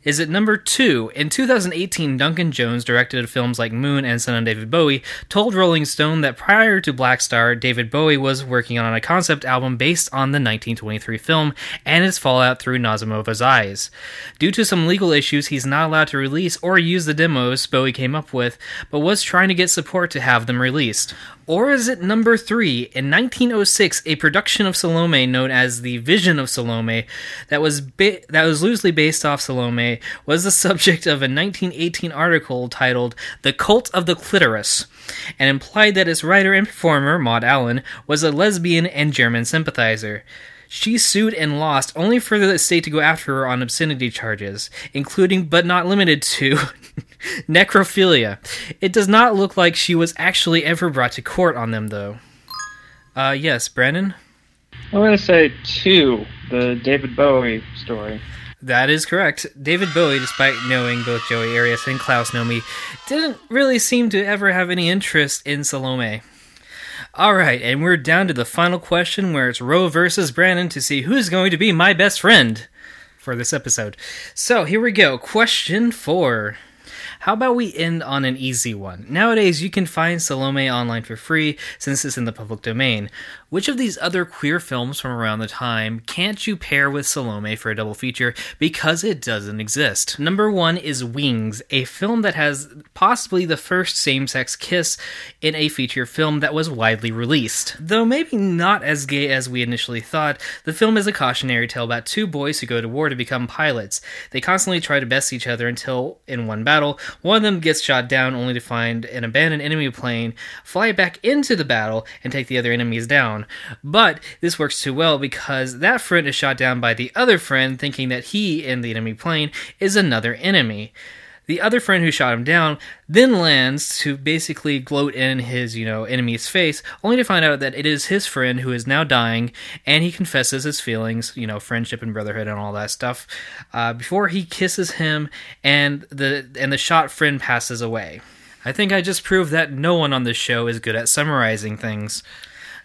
Is 0.05 0.19
it 0.19 0.29
number 0.29 0.59
two? 0.59 1.11
In 1.15 1.31
2018, 1.31 2.19
Duncan 2.19 2.53
Jones, 2.53 2.85
directed 2.85 3.29
films 3.31 3.59
like 3.59 3.73
Moon 3.73 4.05
and 4.05 4.21
Son 4.21 4.35
of 4.35 4.45
David 4.45 4.71
Bowie, 4.71 5.03
told 5.31 5.55
Rolling 5.55 5.87
Stone 5.87 6.21
that 6.21 6.37
prior 6.37 6.79
to 6.83 6.93
Blackstar, 6.93 7.59
David 7.59 7.91
Bowie 7.91 8.19
was 8.19 8.45
working 8.45 8.79
on 8.79 8.95
a 8.95 9.01
concept 9.01 9.47
album 9.47 9.79
based 9.79 10.09
on 10.13 10.33
the 10.33 10.37
1923 10.37 11.17
film 11.17 11.55
and 11.87 12.05
its 12.05 12.19
fallout 12.19 12.61
through 12.61 12.79
Nazimova's 12.79 13.41
eyes. 13.41 13.91
Due 14.39 14.51
to 14.51 14.65
some 14.65 14.87
legal 14.87 15.11
issues, 15.11 15.47
he's 15.47 15.65
not 15.65 15.87
allowed 15.87 16.09
to 16.09 16.19
release 16.19 16.59
or 16.59 16.79
use 16.79 17.07
the 17.07 17.15
demos 17.15 17.67
Bowie 17.67 17.93
came 17.93 18.15
up 18.15 18.35
with, 18.35 18.59
but 18.91 19.01
was 19.01 19.23
trying 19.23 19.49
to 19.49 19.55
get 19.55 19.71
support 19.71 20.11
to 20.11 20.21
have 20.21 20.47
them 20.47 20.61
released. 20.61 21.15
Or 21.47 21.71
is 21.71 21.89
it 21.89 22.01
number 22.01 22.37
three? 22.39 22.85
In 22.95 23.11
1906, 23.11 24.03
a 24.07 24.17
production 24.17 24.67
of 24.67 24.77
Salome 24.77 25.27
known 25.27 25.51
as 25.51 25.83
The 25.83 25.99
Vision 25.99 26.39
of 26.39 26.49
Salome, 26.49 27.07
that 27.49 27.61
was 27.61 27.83
ba- 27.83 28.21
that 28.31 28.45
was 28.45 28.63
loosely 28.63 28.91
based 28.91 29.27
off 29.27 29.43
Salome, 29.43 29.94
was 30.27 30.45
the 30.45 30.51
subject 30.51 31.07
of 31.07 31.23
a 31.23 31.31
1918 31.31 32.13
article 32.13 32.69
titled 32.69 33.15
"The 33.43 33.53
Cult 33.53 33.91
of 33.95 34.07
the 34.07 34.15
Clitoris," 34.15 34.87
and 35.39 35.49
implied 35.51 35.95
that 35.95 36.09
its 36.09 36.25
writer 36.25 36.53
and 36.53 36.67
performer 36.67 37.19
Maud 37.19 37.45
Allan 37.45 37.83
was 38.07 38.23
a 38.23 38.31
lesbian 38.31 38.87
and 38.87 39.13
German 39.13 39.45
sympathizer. 39.45 40.25
She 40.69 40.99
sued 40.99 41.35
and 41.35 41.61
lost, 41.61 41.93
only 41.95 42.19
for 42.19 42.39
the 42.39 42.59
state 42.59 42.83
to 42.85 42.91
go 42.91 43.01
after 43.01 43.37
her 43.37 43.47
on 43.47 43.63
obscenity 43.63 44.11
charges, 44.11 44.71
including 44.93 45.45
but 45.47 45.65
not 45.65 45.87
limited 45.87 46.21
to 46.23 46.57
necrophilia. 47.49 48.39
It 48.81 48.93
does 48.93 49.07
not 49.07 49.37
look 49.37 49.57
like 49.57 49.77
she 49.77 49.95
was 49.95 50.15
actually 50.17 50.65
ever 50.65 50.91
brought 50.91 51.13
to 51.13 51.23
court 51.23 51.57
on 51.57 51.71
them, 51.71 51.89
though. 51.89 52.19
Uh, 53.15 53.37
yes, 53.39 53.69
Brandon? 53.69 54.15
I'm 54.93 55.01
gonna 55.01 55.19
say 55.19 55.53
two, 55.65 56.25
the 56.51 56.75
David 56.83 57.15
Bowie 57.17 57.63
story. 57.77 58.21
That 58.65 58.89
is 58.89 59.05
correct. 59.05 59.47
David 59.63 59.93
Bowie, 59.93 60.19
despite 60.19 60.55
knowing 60.67 61.03
both 61.03 61.29
Joey 61.29 61.55
Arias 61.59 61.87
and 61.87 62.01
Klaus 62.01 62.31
Nomi, 62.31 62.63
didn't 63.07 63.37
really 63.51 63.79
seem 63.79 64.09
to 64.09 64.25
ever 64.25 64.53
have 64.53 64.71
any 64.71 64.89
interest 64.89 65.47
in 65.47 65.65
Salome. 65.65 66.23
Alright, 67.15 67.61
and 67.61 67.83
we're 67.83 67.99
down 67.99 68.27
to 68.29 68.33
the 68.33 68.47
final 68.47 68.79
question 68.79 69.35
where 69.35 69.51
it's 69.51 69.61
Row 69.61 69.89
versus 69.89 70.33
Brandon 70.33 70.71
to 70.71 70.81
see 70.81 71.03
who's 71.03 71.29
going 71.29 71.51
to 71.51 71.59
be 71.59 71.73
my 71.73 71.93
best 71.93 72.23
friend 72.23 72.67
for 73.19 73.37
this 73.37 73.53
episode. 73.53 73.99
So 74.35 74.65
here 74.65 74.81
we 74.81 74.93
go. 74.93 75.19
Question 75.19 75.93
four. 75.93 76.57
How 77.21 77.33
about 77.33 77.57
we 77.57 77.75
end 77.75 78.03
on 78.03 78.25
an 78.25 78.37
easy 78.37 78.75
one? 78.75 79.07
Nowadays, 79.09 79.63
you 79.63 79.71
can 79.71 79.87
find 79.87 80.21
Salome 80.21 80.71
online 80.71 81.03
for 81.03 81.17
free 81.17 81.59
since 81.79 82.05
it's 82.05 82.19
in 82.19 82.25
the 82.25 82.33
public 82.33 82.63
domain. 82.63 83.11
Which 83.55 83.69
of 83.69 83.79
these 83.79 83.97
other 84.03 84.25
queer 84.25 84.59
films 84.59 84.99
from 84.99 85.13
around 85.13 85.39
the 85.39 85.47
time 85.47 86.01
can't 86.01 86.45
you 86.45 86.57
pair 86.57 86.91
with 86.91 87.07
Salome 87.07 87.55
for 87.55 87.71
a 87.71 87.77
double 87.77 87.95
feature 87.95 88.35
because 88.59 89.05
it 89.05 89.23
doesn't 89.23 89.61
exist? 89.61 90.19
Number 90.19 90.51
one 90.51 90.77
is 90.77 91.05
Wings, 91.05 91.63
a 91.71 91.85
film 91.85 92.23
that 92.23 92.35
has 92.35 92.67
possibly 92.95 93.45
the 93.45 93.57
first 93.57 93.97
same 93.97 94.27
sex 94.27 94.57
kiss 94.57 94.97
in 95.41 95.55
a 95.55 95.69
feature 95.69 96.05
film 96.05 96.41
that 96.41 96.53
was 96.53 96.69
widely 96.69 97.13
released. 97.13 97.77
Though 97.79 98.05
maybe 98.05 98.37
not 98.37 98.83
as 98.83 99.07
gay 99.07 99.29
as 99.29 99.49
we 99.49 99.63
initially 99.63 100.01
thought, 100.01 100.41
the 100.65 100.73
film 100.73 100.97
is 100.97 101.07
a 101.07 101.13
cautionary 101.13 101.69
tale 101.69 101.85
about 101.85 102.07
two 102.07 102.27
boys 102.27 102.59
who 102.59 102.67
go 102.67 102.81
to 102.81 102.89
war 102.89 103.09
to 103.09 103.15
become 103.15 103.47
pilots. 103.47 104.01
They 104.33 104.41
constantly 104.41 104.81
try 104.81 104.99
to 104.99 105.07
best 105.07 105.33
each 105.33 105.47
other 105.47 105.69
until, 105.69 106.19
in 106.27 106.49
one 106.49 106.65
battle, 106.65 106.99
one 107.23 107.37
of 107.37 107.43
them 107.45 107.61
gets 107.61 107.81
shot 107.81 108.09
down 108.09 108.35
only 108.35 108.55
to 108.55 108.59
find 108.59 109.05
an 109.05 109.23
abandoned 109.23 109.63
enemy 109.63 109.93
plane, 109.93 110.35
fly 110.65 110.91
back 110.91 111.25
into 111.25 111.55
the 111.55 111.65
battle, 111.65 112.05
and 112.25 112.33
take 112.33 112.49
the 112.49 112.59
other 112.59 112.73
enemies 112.73 113.07
down. 113.07 113.44
But 113.83 114.21
this 114.41 114.59
works 114.59 114.81
too 114.81 114.95
well 114.95 115.19
because 115.19 115.79
that 115.79 116.01
friend 116.01 116.27
is 116.27 116.35
shot 116.35 116.57
down 116.57 116.81
by 116.81 116.95
the 116.95 117.13
other 117.15 117.39
friend, 117.39 117.79
thinking 117.79 118.09
that 118.09 118.25
he 118.25 118.65
in 118.65 118.81
the 118.81 118.91
enemy 118.91 119.15
plane 119.15 119.51
is 119.81 119.97
another 119.97 120.35
enemy. 120.35 120.93
The 121.47 121.61
other 121.61 121.79
friend 121.79 122.03
who 122.03 122.11
shot 122.11 122.33
him 122.33 122.45
down 122.45 122.79
then 123.07 123.39
lands 123.39 123.99
to 123.99 124.17
basically 124.17 124.79
gloat 124.79 125.15
in 125.15 125.41
his, 125.41 125.77
you 125.77 125.85
know, 125.85 126.05
enemy's 126.05 126.49
face, 126.49 126.83
only 127.03 127.17
to 127.17 127.25
find 127.25 127.45
out 127.45 127.61
that 127.61 127.75
it 127.75 127.85
is 127.85 128.07
his 128.07 128.27
friend 128.27 128.61
who 128.61 128.73
is 128.73 128.87
now 128.87 129.05
dying, 129.05 129.53
and 129.85 130.03
he 130.03 130.11
confesses 130.11 130.65
his 130.65 130.81
feelings, 130.81 131.33
you 131.37 131.47
know, 131.47 131.61
friendship 131.61 132.01
and 132.01 132.15
brotherhood 132.15 132.49
and 132.49 132.59
all 132.59 132.73
that 132.73 132.91
stuff, 132.91 133.27
uh, 133.75 133.93
before 133.93 134.29
he 134.29 134.45
kisses 134.45 134.93
him, 134.93 135.29
and 135.63 136.07
the 136.09 136.49
and 136.59 136.73
the 136.73 136.79
shot 136.79 137.11
friend 137.11 137.39
passes 137.41 137.83
away. 137.83 138.23
I 138.65 138.73
think 138.73 138.93
I 138.93 139.03
just 139.03 139.25
proved 139.25 139.51
that 139.51 139.71
no 139.71 139.95
one 139.97 140.15
on 140.15 140.25
this 140.25 140.39
show 140.39 140.67
is 140.67 140.81
good 140.81 140.97
at 140.97 141.11
summarizing 141.11 141.77
things. 141.77 142.23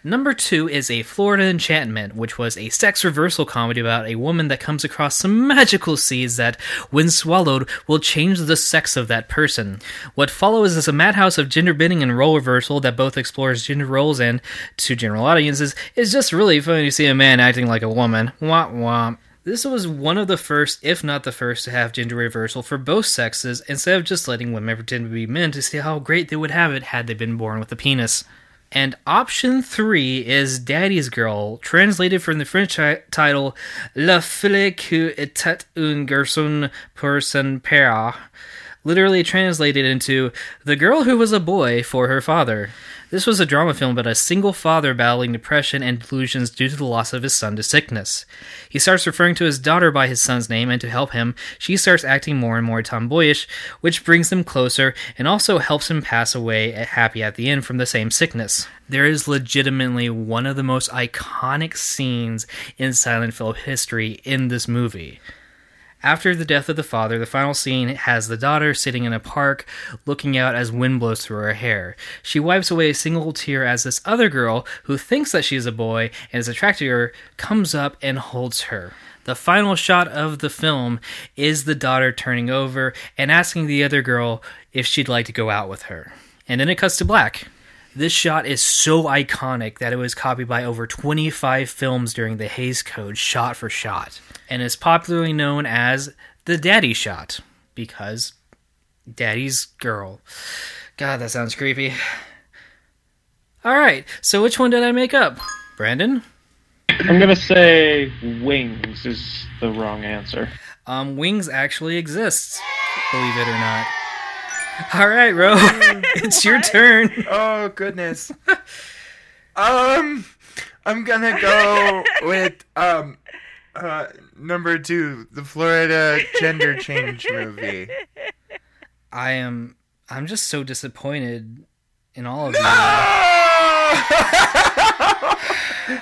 Number 0.02 0.32
two 0.32 0.66
is 0.66 0.90
A 0.90 1.02
Florida 1.02 1.44
Enchantment, 1.44 2.16
which 2.16 2.38
was 2.38 2.56
a 2.56 2.70
sex 2.70 3.04
reversal 3.04 3.44
comedy 3.44 3.82
about 3.82 4.06
a 4.06 4.14
woman 4.14 4.48
that 4.48 4.58
comes 4.58 4.82
across 4.82 5.14
some 5.14 5.46
magical 5.46 5.98
seeds 5.98 6.36
that, 6.36 6.58
when 6.90 7.10
swallowed, 7.10 7.68
will 7.86 7.98
change 7.98 8.38
the 8.38 8.56
sex 8.56 8.96
of 8.96 9.08
that 9.08 9.28
person. 9.28 9.78
What 10.14 10.30
follows 10.30 10.74
is 10.74 10.88
a 10.88 10.92
madhouse 10.92 11.36
of 11.36 11.50
gender 11.50 11.74
bending 11.74 12.02
and 12.02 12.16
role 12.16 12.36
reversal 12.36 12.80
that 12.80 12.96
both 12.96 13.18
explores 13.18 13.64
gender 13.64 13.84
roles 13.84 14.20
and, 14.20 14.40
to 14.78 14.96
general 14.96 15.26
audiences, 15.26 15.74
is 15.94 16.10
just 16.10 16.32
really 16.32 16.60
funny 16.60 16.84
to 16.84 16.90
see 16.90 17.04
a 17.04 17.14
man 17.14 17.38
acting 17.38 17.66
like 17.66 17.82
a 17.82 17.88
woman. 17.90 18.32
Wah 18.40 18.70
wah. 18.70 19.16
This 19.44 19.66
was 19.66 19.86
one 19.86 20.16
of 20.16 20.28
the 20.28 20.38
first, 20.38 20.78
if 20.80 21.04
not 21.04 21.24
the 21.24 21.32
first, 21.32 21.66
to 21.66 21.70
have 21.72 21.92
gender 21.92 22.16
reversal 22.16 22.62
for 22.62 22.78
both 22.78 23.04
sexes 23.04 23.60
instead 23.68 23.98
of 23.98 24.04
just 24.04 24.26
letting 24.26 24.54
women 24.54 24.76
pretend 24.76 25.04
to 25.04 25.10
be 25.10 25.26
men 25.26 25.52
to 25.52 25.60
see 25.60 25.78
how 25.78 25.98
great 25.98 26.30
they 26.30 26.36
would 26.36 26.52
have 26.52 26.72
it 26.72 26.84
had 26.84 27.06
they 27.06 27.12
been 27.12 27.36
born 27.36 27.60
with 27.60 27.70
a 27.70 27.76
penis. 27.76 28.24
And 28.72 28.94
option 29.04 29.62
three 29.62 30.24
is 30.24 30.60
Daddy's 30.60 31.08
Girl, 31.08 31.56
translated 31.58 32.22
from 32.22 32.38
the 32.38 32.44
French 32.44 32.76
ti- 32.76 33.02
title 33.10 33.56
La 33.96 34.20
fille 34.20 34.72
qui 34.76 35.10
était 35.18 35.64
un 35.76 36.06
garçon 36.06 36.70
pour 36.94 37.20
son 37.20 37.60
père, 37.60 38.30
literally 38.84 39.22
translated 39.22 39.84
into 39.84 40.32
The 40.64 40.76
Girl 40.76 41.04
Who 41.04 41.18
Was 41.18 41.32
a 41.32 41.40
Boy 41.40 41.82
for 41.82 42.08
Her 42.08 42.20
Father. 42.20 42.70
This 43.10 43.26
was 43.26 43.40
a 43.40 43.46
drama 43.46 43.74
film 43.74 43.92
about 43.92 44.06
a 44.06 44.14
single 44.14 44.52
father 44.52 44.94
battling 44.94 45.32
depression 45.32 45.82
and 45.82 45.98
delusions 45.98 46.48
due 46.48 46.68
to 46.68 46.76
the 46.76 46.84
loss 46.84 47.12
of 47.12 47.24
his 47.24 47.34
son 47.34 47.56
to 47.56 47.62
sickness. 47.62 48.24
He 48.68 48.78
starts 48.78 49.04
referring 49.06 49.34
to 49.34 49.44
his 49.44 49.58
daughter 49.58 49.90
by 49.90 50.06
his 50.06 50.20
son's 50.20 50.48
name, 50.48 50.70
and 50.70 50.80
to 50.80 50.88
help 50.88 51.10
him, 51.10 51.34
she 51.58 51.76
starts 51.76 52.04
acting 52.04 52.36
more 52.36 52.56
and 52.56 52.64
more 52.64 52.82
tomboyish, 52.82 53.48
which 53.80 54.04
brings 54.04 54.30
them 54.30 54.44
closer 54.44 54.94
and 55.18 55.26
also 55.26 55.58
helps 55.58 55.90
him 55.90 56.02
pass 56.02 56.36
away 56.36 56.70
happy 56.70 57.20
at 57.20 57.34
the 57.34 57.50
end 57.50 57.66
from 57.66 57.78
the 57.78 57.86
same 57.86 58.12
sickness. 58.12 58.68
There 58.88 59.06
is 59.06 59.26
legitimately 59.26 60.08
one 60.08 60.46
of 60.46 60.54
the 60.54 60.62
most 60.62 60.88
iconic 60.90 61.76
scenes 61.76 62.46
in 62.78 62.92
silent 62.92 63.34
film 63.34 63.54
history 63.54 64.20
in 64.22 64.48
this 64.48 64.68
movie. 64.68 65.18
After 66.02 66.34
the 66.34 66.46
death 66.46 66.70
of 66.70 66.76
the 66.76 66.82
father, 66.82 67.18
the 67.18 67.26
final 67.26 67.52
scene 67.52 67.88
has 67.88 68.26
the 68.26 68.38
daughter 68.38 68.72
sitting 68.72 69.04
in 69.04 69.12
a 69.12 69.20
park 69.20 69.66
looking 70.06 70.38
out 70.38 70.54
as 70.54 70.72
wind 70.72 70.98
blows 70.98 71.24
through 71.24 71.38
her 71.38 71.52
hair. 71.52 71.94
She 72.22 72.40
wipes 72.40 72.70
away 72.70 72.90
a 72.90 72.94
single 72.94 73.34
tear 73.34 73.66
as 73.66 73.82
this 73.82 74.00
other 74.06 74.30
girl, 74.30 74.66
who 74.84 74.96
thinks 74.96 75.32
that 75.32 75.44
she 75.44 75.56
is 75.56 75.66
a 75.66 75.72
boy 75.72 76.10
and 76.32 76.40
is 76.40 76.48
attracted 76.48 76.86
to 76.86 76.90
her, 76.90 77.12
comes 77.36 77.74
up 77.74 77.96
and 78.00 78.18
holds 78.18 78.62
her. 78.62 78.94
The 79.24 79.34
final 79.34 79.76
shot 79.76 80.08
of 80.08 80.38
the 80.38 80.48
film 80.48 81.00
is 81.36 81.64
the 81.64 81.74
daughter 81.74 82.12
turning 82.12 82.48
over 82.48 82.94
and 83.18 83.30
asking 83.30 83.66
the 83.66 83.84
other 83.84 84.00
girl 84.00 84.42
if 84.72 84.86
she'd 84.86 85.08
like 85.08 85.26
to 85.26 85.32
go 85.32 85.50
out 85.50 85.68
with 85.68 85.82
her. 85.82 86.14
And 86.48 86.60
then 86.60 86.70
it 86.70 86.76
cuts 86.76 86.96
to 86.96 87.04
black. 87.04 87.48
This 87.94 88.12
shot 88.12 88.46
is 88.46 88.62
so 88.62 89.04
iconic 89.04 89.78
that 89.78 89.92
it 89.92 89.96
was 89.96 90.14
copied 90.14 90.46
by 90.46 90.62
over 90.62 90.86
25 90.86 91.68
films 91.68 92.14
during 92.14 92.36
the 92.36 92.46
Hays 92.46 92.82
Code 92.82 93.18
shot 93.18 93.56
for 93.56 93.68
shot, 93.68 94.20
and 94.48 94.62
is 94.62 94.76
popularly 94.76 95.32
known 95.32 95.66
as 95.66 96.14
the 96.44 96.56
Daddy 96.56 96.94
Shot 96.94 97.40
because 97.74 98.34
Daddy's 99.12 99.64
girl. 99.64 100.20
God, 100.98 101.16
that 101.16 101.32
sounds 101.32 101.56
creepy. 101.56 101.92
Alright, 103.64 104.06
so 104.20 104.40
which 104.40 104.58
one 104.58 104.70
did 104.70 104.84
I 104.84 104.92
make 104.92 105.12
up? 105.12 105.38
Brandon? 105.76 106.22
I'm 106.88 107.18
gonna 107.18 107.34
say 107.34 108.12
wings 108.40 109.04
is 109.04 109.46
the 109.60 109.72
wrong 109.72 110.04
answer. 110.04 110.48
Um, 110.86 111.16
Wings 111.16 111.48
actually 111.48 111.96
exists, 111.96 112.60
believe 113.10 113.36
it 113.36 113.48
or 113.48 113.58
not. 113.58 113.86
Alright, 114.94 115.34
Row, 115.34 115.54
it's 116.16 116.44
your 116.44 116.60
turn. 116.60 117.26
Oh 117.30 117.68
goodness. 117.70 118.30
um, 119.56 120.24
I'm 120.86 121.04
gonna 121.04 121.38
go 121.40 122.04
with 122.22 122.64
um, 122.76 123.18
uh, 123.74 124.06
number 124.36 124.78
two, 124.78 125.26
the 125.32 125.44
Florida 125.44 126.20
gender 126.38 126.76
change 126.78 127.26
movie. 127.30 127.88
I 129.12 129.32
am. 129.32 129.76
I'm 130.08 130.26
just 130.26 130.46
so 130.46 130.64
disappointed 130.64 131.64
in 132.14 132.26
all 132.26 132.48
of 132.48 132.54
you. 132.54 132.60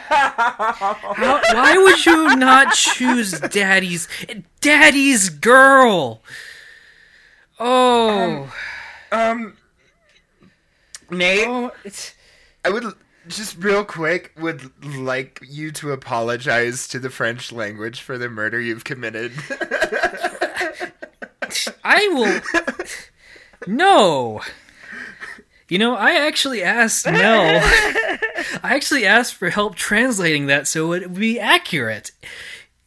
How, 0.09 1.41
why 1.53 1.79
would 1.79 2.07
you 2.07 2.37
not 2.37 2.75
choose 2.75 3.33
Daddy's 3.41 4.09
Daddy's 4.61 5.31
girl? 5.31 6.23
Oh, 7.61 8.53
Um, 9.11 9.57
Nate, 11.11 11.47
oh 11.49 11.71
I 12.65 12.71
would 12.71 12.85
just 13.27 13.57
real 13.63 13.85
quick 13.85 14.33
would 14.39 14.71
like 14.97 15.41
you 15.47 15.71
to 15.73 15.93
apologize 15.93 16.87
to 16.89 16.99
the 16.99 17.11
French 17.11 17.53
language 17.53 18.01
for 18.01 18.17
the 18.19 18.29
murder 18.29 18.61
you've 18.61 18.85
committed. 18.85 19.33
I 21.85 22.09
will. 22.09 22.41
No. 23.67 24.41
You 25.69 25.79
know, 25.79 25.95
I 25.97 26.13
actually 26.13 26.63
asked 26.63 27.05
Mel. 27.07 27.61
I 28.63 28.75
actually 28.75 29.05
asked 29.05 29.35
for 29.35 29.51
help 29.51 29.75
translating 29.75 30.47
that 30.47 30.67
so 30.69 30.93
it 30.93 31.03
would 31.11 31.19
be 31.19 31.39
accurate. 31.41 32.13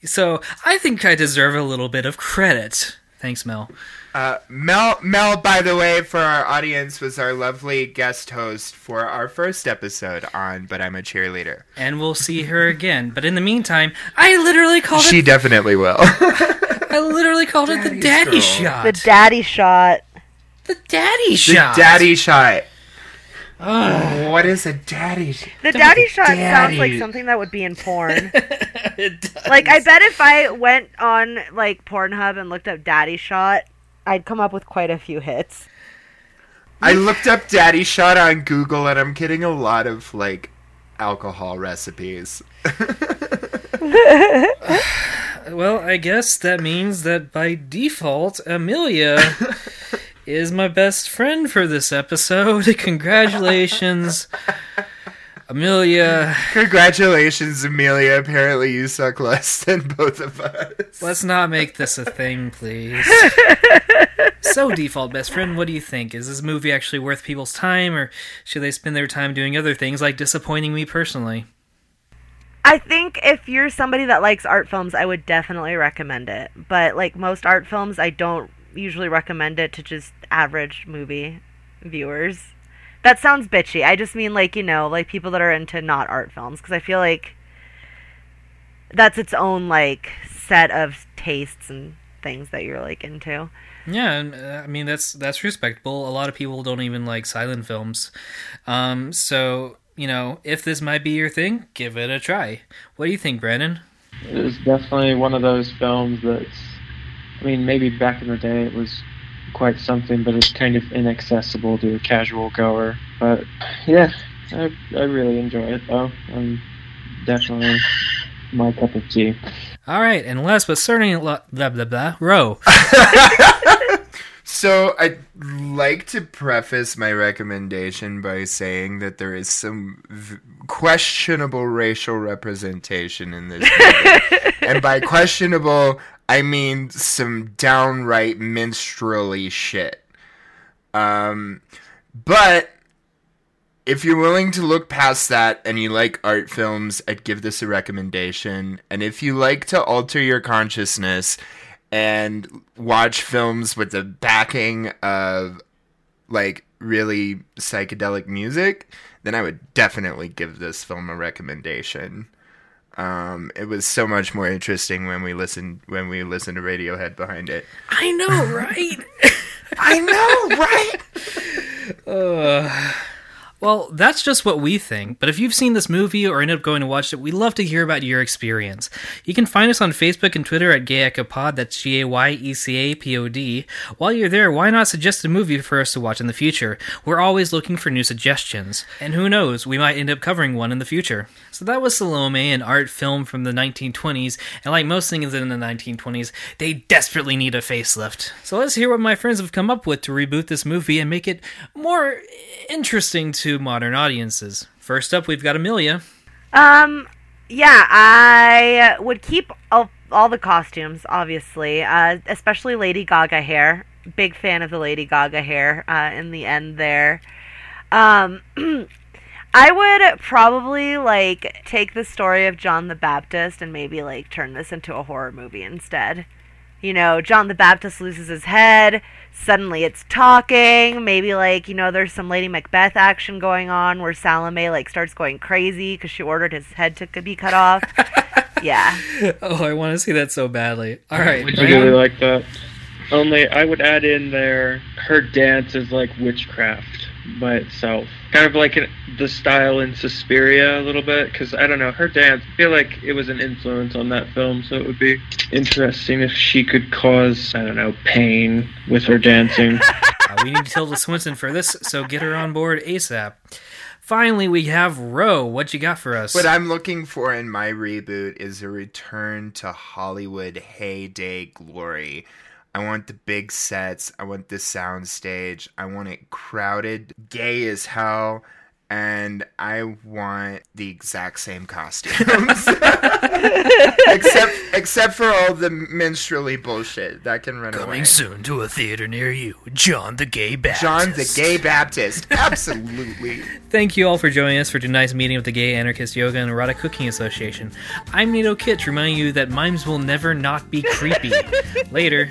So 0.03 0.41
I 0.65 0.77
think 0.79 1.03
I 1.05 1.13
deserve 1.13 1.53
a 1.55 1.61
little 1.61 1.89
bit 1.89 2.05
of 2.07 2.17
credit. 2.17 2.97
Thanks, 3.19 3.45
Mel. 3.45 3.69
Uh, 4.13 4.39
Mel, 4.49 4.99
Mel, 5.01 5.37
by 5.37 5.61
the 5.61 5.75
way, 5.75 6.01
for 6.01 6.19
our 6.19 6.45
audience, 6.45 6.99
was 6.99 7.17
our 7.17 7.31
lovely 7.31 7.85
guest 7.85 8.31
host 8.31 8.75
for 8.75 9.05
our 9.05 9.29
first 9.29 9.67
episode 9.67 10.25
on 10.33 10.65
"But 10.65 10.81
I'm 10.81 10.95
a 10.95 11.01
Cheerleader." 11.01 11.63
And 11.77 11.97
we'll 11.99 12.13
see 12.15 12.43
her 12.43 12.67
again. 12.67 13.11
But 13.11 13.23
in 13.23 13.35
the 13.35 13.41
meantime, 13.41 13.93
I 14.17 14.35
literally 14.37 14.81
called 14.81 15.03
She 15.03 15.07
it. 15.07 15.19
She 15.19 15.21
definitely 15.21 15.77
will. 15.77 15.95
I 15.99 16.99
literally 16.99 17.45
called 17.45 17.69
it 17.69 17.83
the 17.83 18.01
daddy 18.01 18.31
girl. 18.31 18.39
shot. 18.41 18.83
The 18.83 18.91
daddy 18.91 19.41
shot. 19.41 20.01
The 20.65 20.75
daddy 20.89 21.35
shot. 21.37 21.75
the 21.75 21.81
daddy 21.81 22.15
shot. 22.15 22.63
Ugh. 23.61 24.31
What 24.31 24.45
is 24.45 24.65
a 24.65 24.73
daddy? 24.73 25.31
sh- 25.33 25.47
The 25.61 25.71
daddy 25.71 26.07
shot 26.07 26.27
sounds 26.27 26.77
like 26.77 26.93
something 26.97 27.27
that 27.27 27.37
would 27.37 27.51
be 27.51 27.63
in 27.63 27.75
porn. 27.75 28.31
It 28.97 29.21
does. 29.21 29.47
like 29.47 29.67
I 29.69 29.79
bet 29.79 30.01
if 30.01 30.19
I 30.19 30.49
went 30.51 30.89
on 30.99 31.37
like 31.53 31.85
Pornhub 31.85 32.37
and 32.37 32.49
looked 32.49 32.67
up 32.67 32.83
daddy 32.83 33.15
shot, 33.17 33.63
I'd 34.05 34.25
come 34.25 34.39
up 34.39 34.53
with 34.53 34.65
quite 34.65 34.89
a 34.89 34.97
few 34.97 35.19
hits. 35.19 35.67
I 36.81 36.93
looked 36.93 37.27
up 37.27 37.47
daddy 37.47 37.83
shot 37.83 38.17
on 38.17 38.41
Google, 38.41 38.87
and 38.87 38.99
I'm 38.99 39.13
getting 39.13 39.43
a 39.43 39.49
lot 39.49 39.87
of 39.87 40.13
like 40.13 40.49
alcohol 40.99 41.59
recipes. 41.59 42.41
Well, 45.49 45.79
I 45.79 45.97
guess 45.97 46.37
that 46.37 46.61
means 46.61 47.03
that 47.03 47.31
by 47.31 47.55
default, 47.55 48.39
Amelia 48.45 49.19
is 50.25 50.51
my 50.51 50.67
best 50.67 51.09
friend 51.09 51.51
for 51.51 51.67
this 51.67 51.91
episode. 51.91 52.65
Congratulations, 52.77 54.27
Amelia. 55.51 56.33
Congratulations, 56.53 57.65
Amelia. 57.65 58.13
Apparently, 58.13 58.71
you 58.71 58.87
suck 58.87 59.19
less 59.19 59.65
than 59.65 59.81
both 59.81 60.21
of 60.21 60.39
us. 60.39 61.01
Let's 61.01 61.25
not 61.25 61.49
make 61.49 61.75
this 61.75 61.97
a 61.97 62.05
thing, 62.05 62.51
please. 62.51 63.05
so, 64.41 64.71
default 64.71 65.11
best 65.11 65.29
friend, 65.29 65.57
what 65.57 65.67
do 65.67 65.73
you 65.73 65.81
think? 65.81 66.15
Is 66.15 66.29
this 66.29 66.41
movie 66.41 66.71
actually 66.71 66.99
worth 66.99 67.23
people's 67.23 67.51
time, 67.51 67.95
or 67.95 68.11
should 68.45 68.61
they 68.61 68.71
spend 68.71 68.95
their 68.95 69.07
time 69.07 69.33
doing 69.33 69.57
other 69.57 69.75
things 69.75 70.01
like 70.01 70.15
disappointing 70.15 70.73
me 70.73 70.85
personally? 70.85 71.43
I 72.63 72.77
think 72.77 73.19
if 73.21 73.49
you're 73.49 73.69
somebody 73.69 74.05
that 74.05 74.21
likes 74.21 74.45
art 74.45 74.69
films, 74.69 74.95
I 74.95 75.05
would 75.05 75.25
definitely 75.25 75.75
recommend 75.75 76.29
it. 76.29 76.51
But 76.55 76.95
like 76.95 77.17
most 77.17 77.45
art 77.45 77.67
films, 77.67 77.99
I 77.99 78.09
don't 78.09 78.49
usually 78.73 79.09
recommend 79.09 79.59
it 79.59 79.73
to 79.73 79.83
just 79.83 80.13
average 80.31 80.85
movie 80.87 81.41
viewers. 81.81 82.39
That 83.03 83.19
sounds 83.19 83.47
bitchy. 83.47 83.83
I 83.83 83.95
just 83.95 84.15
mean 84.15 84.33
like, 84.33 84.55
you 84.55 84.63
know, 84.63 84.87
like 84.87 85.07
people 85.07 85.31
that 85.31 85.41
are 85.41 85.51
into 85.51 85.81
not 85.81 86.09
art 86.09 86.31
films 86.31 86.59
because 86.59 86.73
I 86.73 86.79
feel 86.79 86.99
like 86.99 87.35
that's 88.93 89.17
its 89.17 89.33
own 89.33 89.69
like 89.69 90.11
set 90.29 90.71
of 90.71 91.05
tastes 91.15 91.69
and 91.69 91.95
things 92.21 92.49
that 92.49 92.63
you're 92.63 92.81
like 92.81 93.03
into. 93.03 93.49
Yeah, 93.87 94.23
uh, 94.33 94.63
I 94.63 94.67
mean 94.67 94.85
that's 94.85 95.13
that's 95.13 95.43
respectable. 95.43 96.07
A 96.07 96.11
lot 96.11 96.29
of 96.29 96.35
people 96.35 96.61
don't 96.63 96.81
even 96.81 97.05
like 97.05 97.25
silent 97.25 97.65
films. 97.65 98.11
Um, 98.67 99.11
so 99.11 99.77
you 99.95 100.07
know, 100.07 100.39
if 100.43 100.63
this 100.63 100.81
might 100.81 101.03
be 101.03 101.11
your 101.11 101.29
thing, 101.29 101.65
give 101.73 101.97
it 101.97 102.09
a 102.09 102.19
try. 102.19 102.61
What 102.95 103.07
do 103.07 103.11
you 103.11 103.17
think, 103.17 103.41
Brandon? 103.41 103.79
It's 104.23 104.57
definitely 104.63 105.15
one 105.15 105.33
of 105.33 105.41
those 105.41 105.71
films 105.79 106.19
that's. 106.23 106.45
I 107.39 107.43
mean, 107.43 107.65
maybe 107.65 107.89
back 107.89 108.21
in 108.21 108.27
the 108.27 108.37
day 108.37 108.65
it 108.65 108.73
was 108.73 109.01
quite 109.53 109.79
something, 109.79 110.23
but 110.23 110.35
it's 110.35 110.51
kind 110.51 110.75
of 110.75 110.83
inaccessible 110.91 111.77
to 111.79 111.95
a 111.95 111.99
casual 111.99 112.49
goer. 112.51 112.95
But 113.19 113.43
yeah, 113.85 114.11
I 114.51 114.71
I 114.95 115.03
really 115.03 115.39
enjoy 115.39 115.73
it 115.73 115.81
though. 115.87 116.11
I'm 116.33 116.59
definitely 117.25 117.77
my 118.53 118.71
cup 118.71 118.95
of 118.95 119.07
tea. 119.09 119.35
All 119.87 120.01
right, 120.01 120.23
and 120.25 120.43
last 120.43 120.67
but 120.67 120.77
certainly 120.77 121.13
not 121.13 121.53
blah 121.53 121.69
blah 121.69 121.85
blah, 121.85 122.15
Row. 122.19 122.59
So 124.53 124.95
I'd 124.99 125.17
like 125.39 126.07
to 126.07 126.21
preface 126.21 126.97
my 126.97 127.13
recommendation 127.13 128.21
by 128.21 128.43
saying 128.43 128.99
that 128.99 129.17
there 129.17 129.33
is 129.33 129.47
some 129.47 130.03
v- 130.09 130.37
questionable 130.67 131.65
racial 131.65 132.17
representation 132.17 133.33
in 133.33 133.47
this 133.47 133.61
movie. 133.61 134.55
and 134.61 134.81
by 134.81 134.99
questionable, 134.99 135.99
I 136.31 136.43
mean 136.43 136.89
some 136.91 137.47
downright 137.57 138.39
minstrelly 138.39 139.49
shit. 139.49 140.01
Um, 140.93 141.61
but 142.13 142.69
if 143.85 144.05
you're 144.05 144.15
willing 144.15 144.51
to 144.51 144.61
look 144.61 144.87
past 144.87 145.27
that 145.27 145.61
and 145.65 145.77
you 145.77 145.89
like 145.89 146.21
art 146.23 146.49
films, 146.49 147.01
I'd 147.05 147.25
give 147.25 147.41
this 147.41 147.61
a 147.61 147.67
recommendation. 147.67 148.79
And 148.89 149.03
if 149.03 149.21
you 149.21 149.35
like 149.35 149.65
to 149.65 149.83
alter 149.83 150.21
your 150.21 150.39
consciousness 150.39 151.35
and 151.91 152.47
watch 152.77 153.23
films 153.23 153.75
with 153.75 153.91
the 153.91 154.03
backing 154.03 154.93
of 155.03 155.59
like 156.29 156.63
really 156.79 157.41
psychedelic 157.57 158.27
music, 158.27 158.89
then 159.23 159.35
I 159.35 159.41
would 159.41 159.73
definitely 159.73 160.29
give 160.29 160.59
this 160.59 160.85
film 160.85 161.09
a 161.09 161.15
recommendation. 161.17 162.29
Um, 162.97 163.51
it 163.55 163.65
was 163.65 163.85
so 163.85 164.05
much 164.07 164.33
more 164.33 164.47
interesting 164.47 165.07
when 165.07 165.21
we 165.21 165.33
listened 165.33 165.81
when 165.87 166.09
we 166.09 166.23
listened 166.23 166.55
to 166.55 166.61
Radiohead 166.61 167.15
behind 167.15 167.49
it. 167.49 167.65
I 167.89 168.11
know, 168.11 168.45
right? 168.53 168.99
I 169.77 169.99
know, 169.99 170.57
right? 170.57 172.07
uh, 172.07 172.93
well, 173.61 173.89
that's 173.93 174.23
just 174.23 174.43
what 174.43 174.59
we 174.59 174.79
think, 174.79 175.19
but 175.19 175.29
if 175.29 175.37
you've 175.37 175.53
seen 175.53 175.73
this 175.73 175.87
movie 175.87 176.27
or 176.27 176.41
ended 176.41 176.57
up 176.57 176.63
going 176.63 176.81
to 176.81 176.87
watch 176.87 177.13
it, 177.13 177.19
we'd 177.19 177.35
love 177.35 177.53
to 177.55 177.63
hear 177.63 177.83
about 177.83 178.01
your 178.01 178.19
experience. 178.19 178.89
You 179.23 179.35
can 179.35 179.45
find 179.45 179.69
us 179.69 179.79
on 179.79 179.91
Facebook 179.91 180.35
and 180.35 180.43
Twitter 180.43 180.71
at 180.71 180.85
Gay 180.85 181.03
Echo 181.03 181.23
Pod, 181.23 181.55
that's 181.55 181.79
G 181.79 182.01
A 182.01 182.07
Y 182.07 182.31
E 182.31 182.55
C 182.55 182.75
A 182.75 182.95
P 182.95 183.15
O 183.15 183.29
D. 183.29 183.67
While 183.99 184.13
you're 184.13 184.29
there, 184.29 184.51
why 184.51 184.71
not 184.71 184.87
suggest 184.87 185.23
a 185.23 185.29
movie 185.29 185.59
for 185.59 185.79
us 185.79 185.93
to 185.93 185.99
watch 185.99 186.19
in 186.19 186.25
the 186.25 186.33
future? 186.33 186.79
We're 187.05 187.19
always 187.19 187.53
looking 187.53 187.77
for 187.77 187.91
new 187.91 188.03
suggestions, 188.03 188.83
and 188.99 189.13
who 189.13 189.29
knows, 189.29 189.67
we 189.67 189.77
might 189.77 189.97
end 189.97 190.09
up 190.09 190.21
covering 190.21 190.55
one 190.55 190.71
in 190.71 190.79
the 190.79 190.85
future. 190.85 191.27
So 191.51 191.63
that 191.65 191.83
was 191.83 191.93
Salomé, 191.93 192.45
an 192.45 192.63
art 192.63 192.89
film 192.89 193.25
from 193.25 193.43
the 193.43 193.51
1920s, 193.51 194.39
and 194.65 194.71
like 194.71 194.87
most 194.87 195.07
things 195.07 195.35
in 195.35 195.49
the 195.49 195.55
1920s, 195.55 196.31
they 196.57 196.73
desperately 196.73 197.37
need 197.37 197.53
a 197.53 197.59
facelift. 197.59 198.31
So 198.43 198.57
let's 198.57 198.73
hear 198.73 198.89
what 198.89 198.99
my 198.99 199.13
friends 199.13 199.39
have 199.39 199.51
come 199.51 199.69
up 199.69 199.85
with 199.85 200.01
to 200.01 200.11
reboot 200.11 200.47
this 200.47 200.65
movie 200.65 200.99
and 200.99 201.11
make 201.11 201.27
it 201.27 201.43
more 201.75 202.21
interesting 202.67 203.31
to 203.33 203.50
modern 203.59 203.93
audiences. 203.93 204.67
First 204.79 205.13
up, 205.13 205.27
we've 205.27 205.43
got 205.43 205.55
Amelia. 205.55 206.01
Um, 206.53 207.07
yeah, 207.49 207.85
I 207.89 208.95
would 208.99 209.21
keep 209.21 209.51
all, 209.71 209.89
all 210.11 210.29
the 210.29 210.37
costumes, 210.37 211.05
obviously, 211.09 211.83
uh, 211.83 212.19
especially 212.27 212.75
Lady 212.75 213.05
Gaga 213.05 213.41
hair. 213.41 213.85
Big 214.15 214.35
fan 214.35 214.61
of 214.61 214.71
the 214.71 214.79
Lady 214.79 215.05
Gaga 215.05 215.41
hair 215.41 215.83
uh, 215.87 216.11
in 216.13 216.31
the 216.31 216.45
end 216.45 216.77
there. 216.77 217.21
Um, 217.91 218.41
I 219.53 219.71
would 219.71 220.19
probably 220.19 220.97
like 220.97 221.61
take 221.65 221.93
the 221.93 222.05
story 222.05 222.47
of 222.47 222.55
John 222.55 222.87
the 222.87 222.95
Baptist 222.95 223.61
and 223.61 223.73
maybe 223.73 224.01
like 224.01 224.29
turn 224.29 224.53
this 224.53 224.71
into 224.71 224.95
a 224.95 225.03
horror 225.03 225.31
movie 225.31 225.63
instead. 225.63 226.25
You 226.81 226.93
know, 226.93 227.21
John 227.21 227.47
the 227.47 227.53
Baptist 227.53 228.01
loses 228.01 228.27
his 228.27 228.45
head, 228.45 229.01
suddenly 229.33 229.83
it's 229.83 230.05
talking, 230.09 231.03
maybe 231.03 231.35
like, 231.35 231.67
you 231.67 231.75
know, 231.75 231.91
there's 231.91 232.13
some 232.13 232.29
Lady 232.29 232.47
Macbeth 232.47 232.95
action 232.95 233.39
going 233.39 233.69
on 233.69 234.01
where 234.01 234.13
Salomé 234.13 234.71
like 234.71 234.89
starts 234.89 235.13
going 235.13 235.39
crazy 235.39 235.97
cuz 235.97 236.11
she 236.11 236.23
ordered 236.23 236.53
his 236.53 236.73
head 236.73 236.95
to 236.97 237.21
be 237.21 237.35
cut 237.35 237.53
off. 237.53 237.83
yeah. 238.63 238.97
Oh, 239.41 239.63
I 239.63 239.73
want 239.73 239.93
to 239.93 239.99
see 239.99 240.11
that 240.11 240.31
so 240.31 240.47
badly. 240.47 240.99
All 241.09 241.19
right. 241.19 241.43
Would 241.43 241.57
you 241.57 241.67
really 241.67 241.89
like 241.89 242.19
that? 242.19 242.43
Only 243.11 243.47
I 243.47 243.65
would 243.65 243.81
add 243.81 244.03
in 244.03 244.31
there 244.31 244.81
her 245.07 245.21
dance 245.21 245.75
is 245.75 245.91
like 245.91 246.09
witchcraft 246.19 247.07
by 247.39 247.55
itself. 247.55 248.07
Kind 248.31 248.45
of 248.45 248.55
like 248.55 248.75
an, 248.75 248.89
the 249.17 249.27
style 249.27 249.79
in 249.79 249.95
Suspiria 249.95 250.79
a 250.79 250.83
little 250.83 251.01
bit, 251.01 251.31
because 251.31 251.53
I 251.53 251.67
don't 251.67 251.79
know, 251.79 251.91
her 251.91 252.07
dance, 252.07 252.43
I 252.53 252.55
feel 252.55 252.69
like 252.69 253.03
it 253.03 253.13
was 253.13 253.29
an 253.29 253.39
influence 253.39 253.95
on 253.95 254.09
that 254.09 254.29
film, 254.29 254.63
so 254.63 254.75
it 254.75 254.85
would 254.85 254.99
be 254.99 255.21
interesting 255.51 256.21
if 256.21 256.31
she 256.31 256.63
could 256.63 256.91
cause, 256.91 257.53
I 257.55 257.63
don't 257.63 257.75
know, 257.75 257.93
pain 258.05 258.69
with 258.89 259.03
her 259.03 259.17
dancing. 259.17 259.79
uh, 260.29 260.41
we 260.43 260.51
need 260.51 260.65
Tilda 260.65 260.97
Swinton 260.97 261.35
for 261.35 261.51
this, 261.51 261.75
so 261.81 262.03
get 262.03 262.21
her 262.21 262.35
on 262.35 262.53
board 262.53 262.81
ASAP. 262.83 263.33
Finally, 264.01 264.47
we 264.47 264.65
have 264.65 264.97
Row. 264.97 265.45
What 265.45 265.73
you 265.73 265.79
got 265.79 265.99
for 265.99 266.17
us? 266.17 266.33
What 266.33 266.45
I'm 266.45 266.67
looking 266.67 267.05
for 267.05 267.33
in 267.33 267.49
my 267.49 267.69
reboot 267.71 268.35
is 268.37 268.61
a 268.61 268.67
return 268.67 269.51
to 269.53 269.71
Hollywood 269.71 270.57
heyday 270.57 271.45
glory. 271.45 272.25
I 272.73 272.83
want 272.83 273.07
the 273.07 273.13
big 273.13 273.51
sets. 273.51 274.11
I 274.17 274.23
want 274.23 274.49
the 274.49 274.59
sound 274.59 275.07
stage. 275.07 275.69
I 275.77 275.85
want 275.85 276.09
it 276.09 276.29
crowded, 276.29 277.13
gay 277.29 277.67
as 277.67 277.85
hell, 277.87 278.43
and 278.91 279.45
I 279.57 279.83
want 280.03 280.63
the 280.75 280.89
exact 280.89 281.39
same 281.39 281.65
costumes. 281.65 282.67
except 282.67 284.53
except 284.73 285.13
for 285.13 285.27
all 285.27 285.53
the 285.53 285.69
minstrelly 285.69 286.57
bullshit 286.57 287.23
that 287.23 287.43
can 287.43 287.59
run 287.61 287.71
Coming 287.71 287.87
away. 287.87 288.03
soon 288.03 288.43
to 288.43 288.61
a 288.61 288.67
theater 288.67 289.07
near 289.07 289.31
you, 289.31 289.55
John 289.71 290.17
the 290.17 290.25
Gay 290.25 290.57
Baptist. 290.57 290.81
John 290.81 291.11
the 291.11 291.31
Gay 291.37 291.55
Baptist. 291.55 292.27
Absolutely. 292.31 293.43
Thank 293.69 293.95
you 293.95 294.09
all 294.09 294.17
for 294.17 294.29
joining 294.29 294.57
us 294.57 294.69
for 294.69 294.79
tonight's 294.79 295.13
meeting 295.13 295.37
of 295.37 295.45
the 295.45 295.53
Gay 295.53 295.75
Anarchist 295.75 296.17
Yoga 296.17 296.39
and 296.39 296.51
Erotic 296.51 296.77
Cooking 296.79 297.07
Association. 297.07 297.71
I'm 298.11 298.33
Nato 298.33 298.55
Kitch, 298.55 298.87
reminding 298.87 299.17
you 299.17 299.31
that 299.31 299.49
mimes 299.49 299.87
will 299.87 299.99
never 299.99 300.33
not 300.33 300.69
be 300.69 300.81
creepy. 300.81 301.31
Later. 301.91 302.29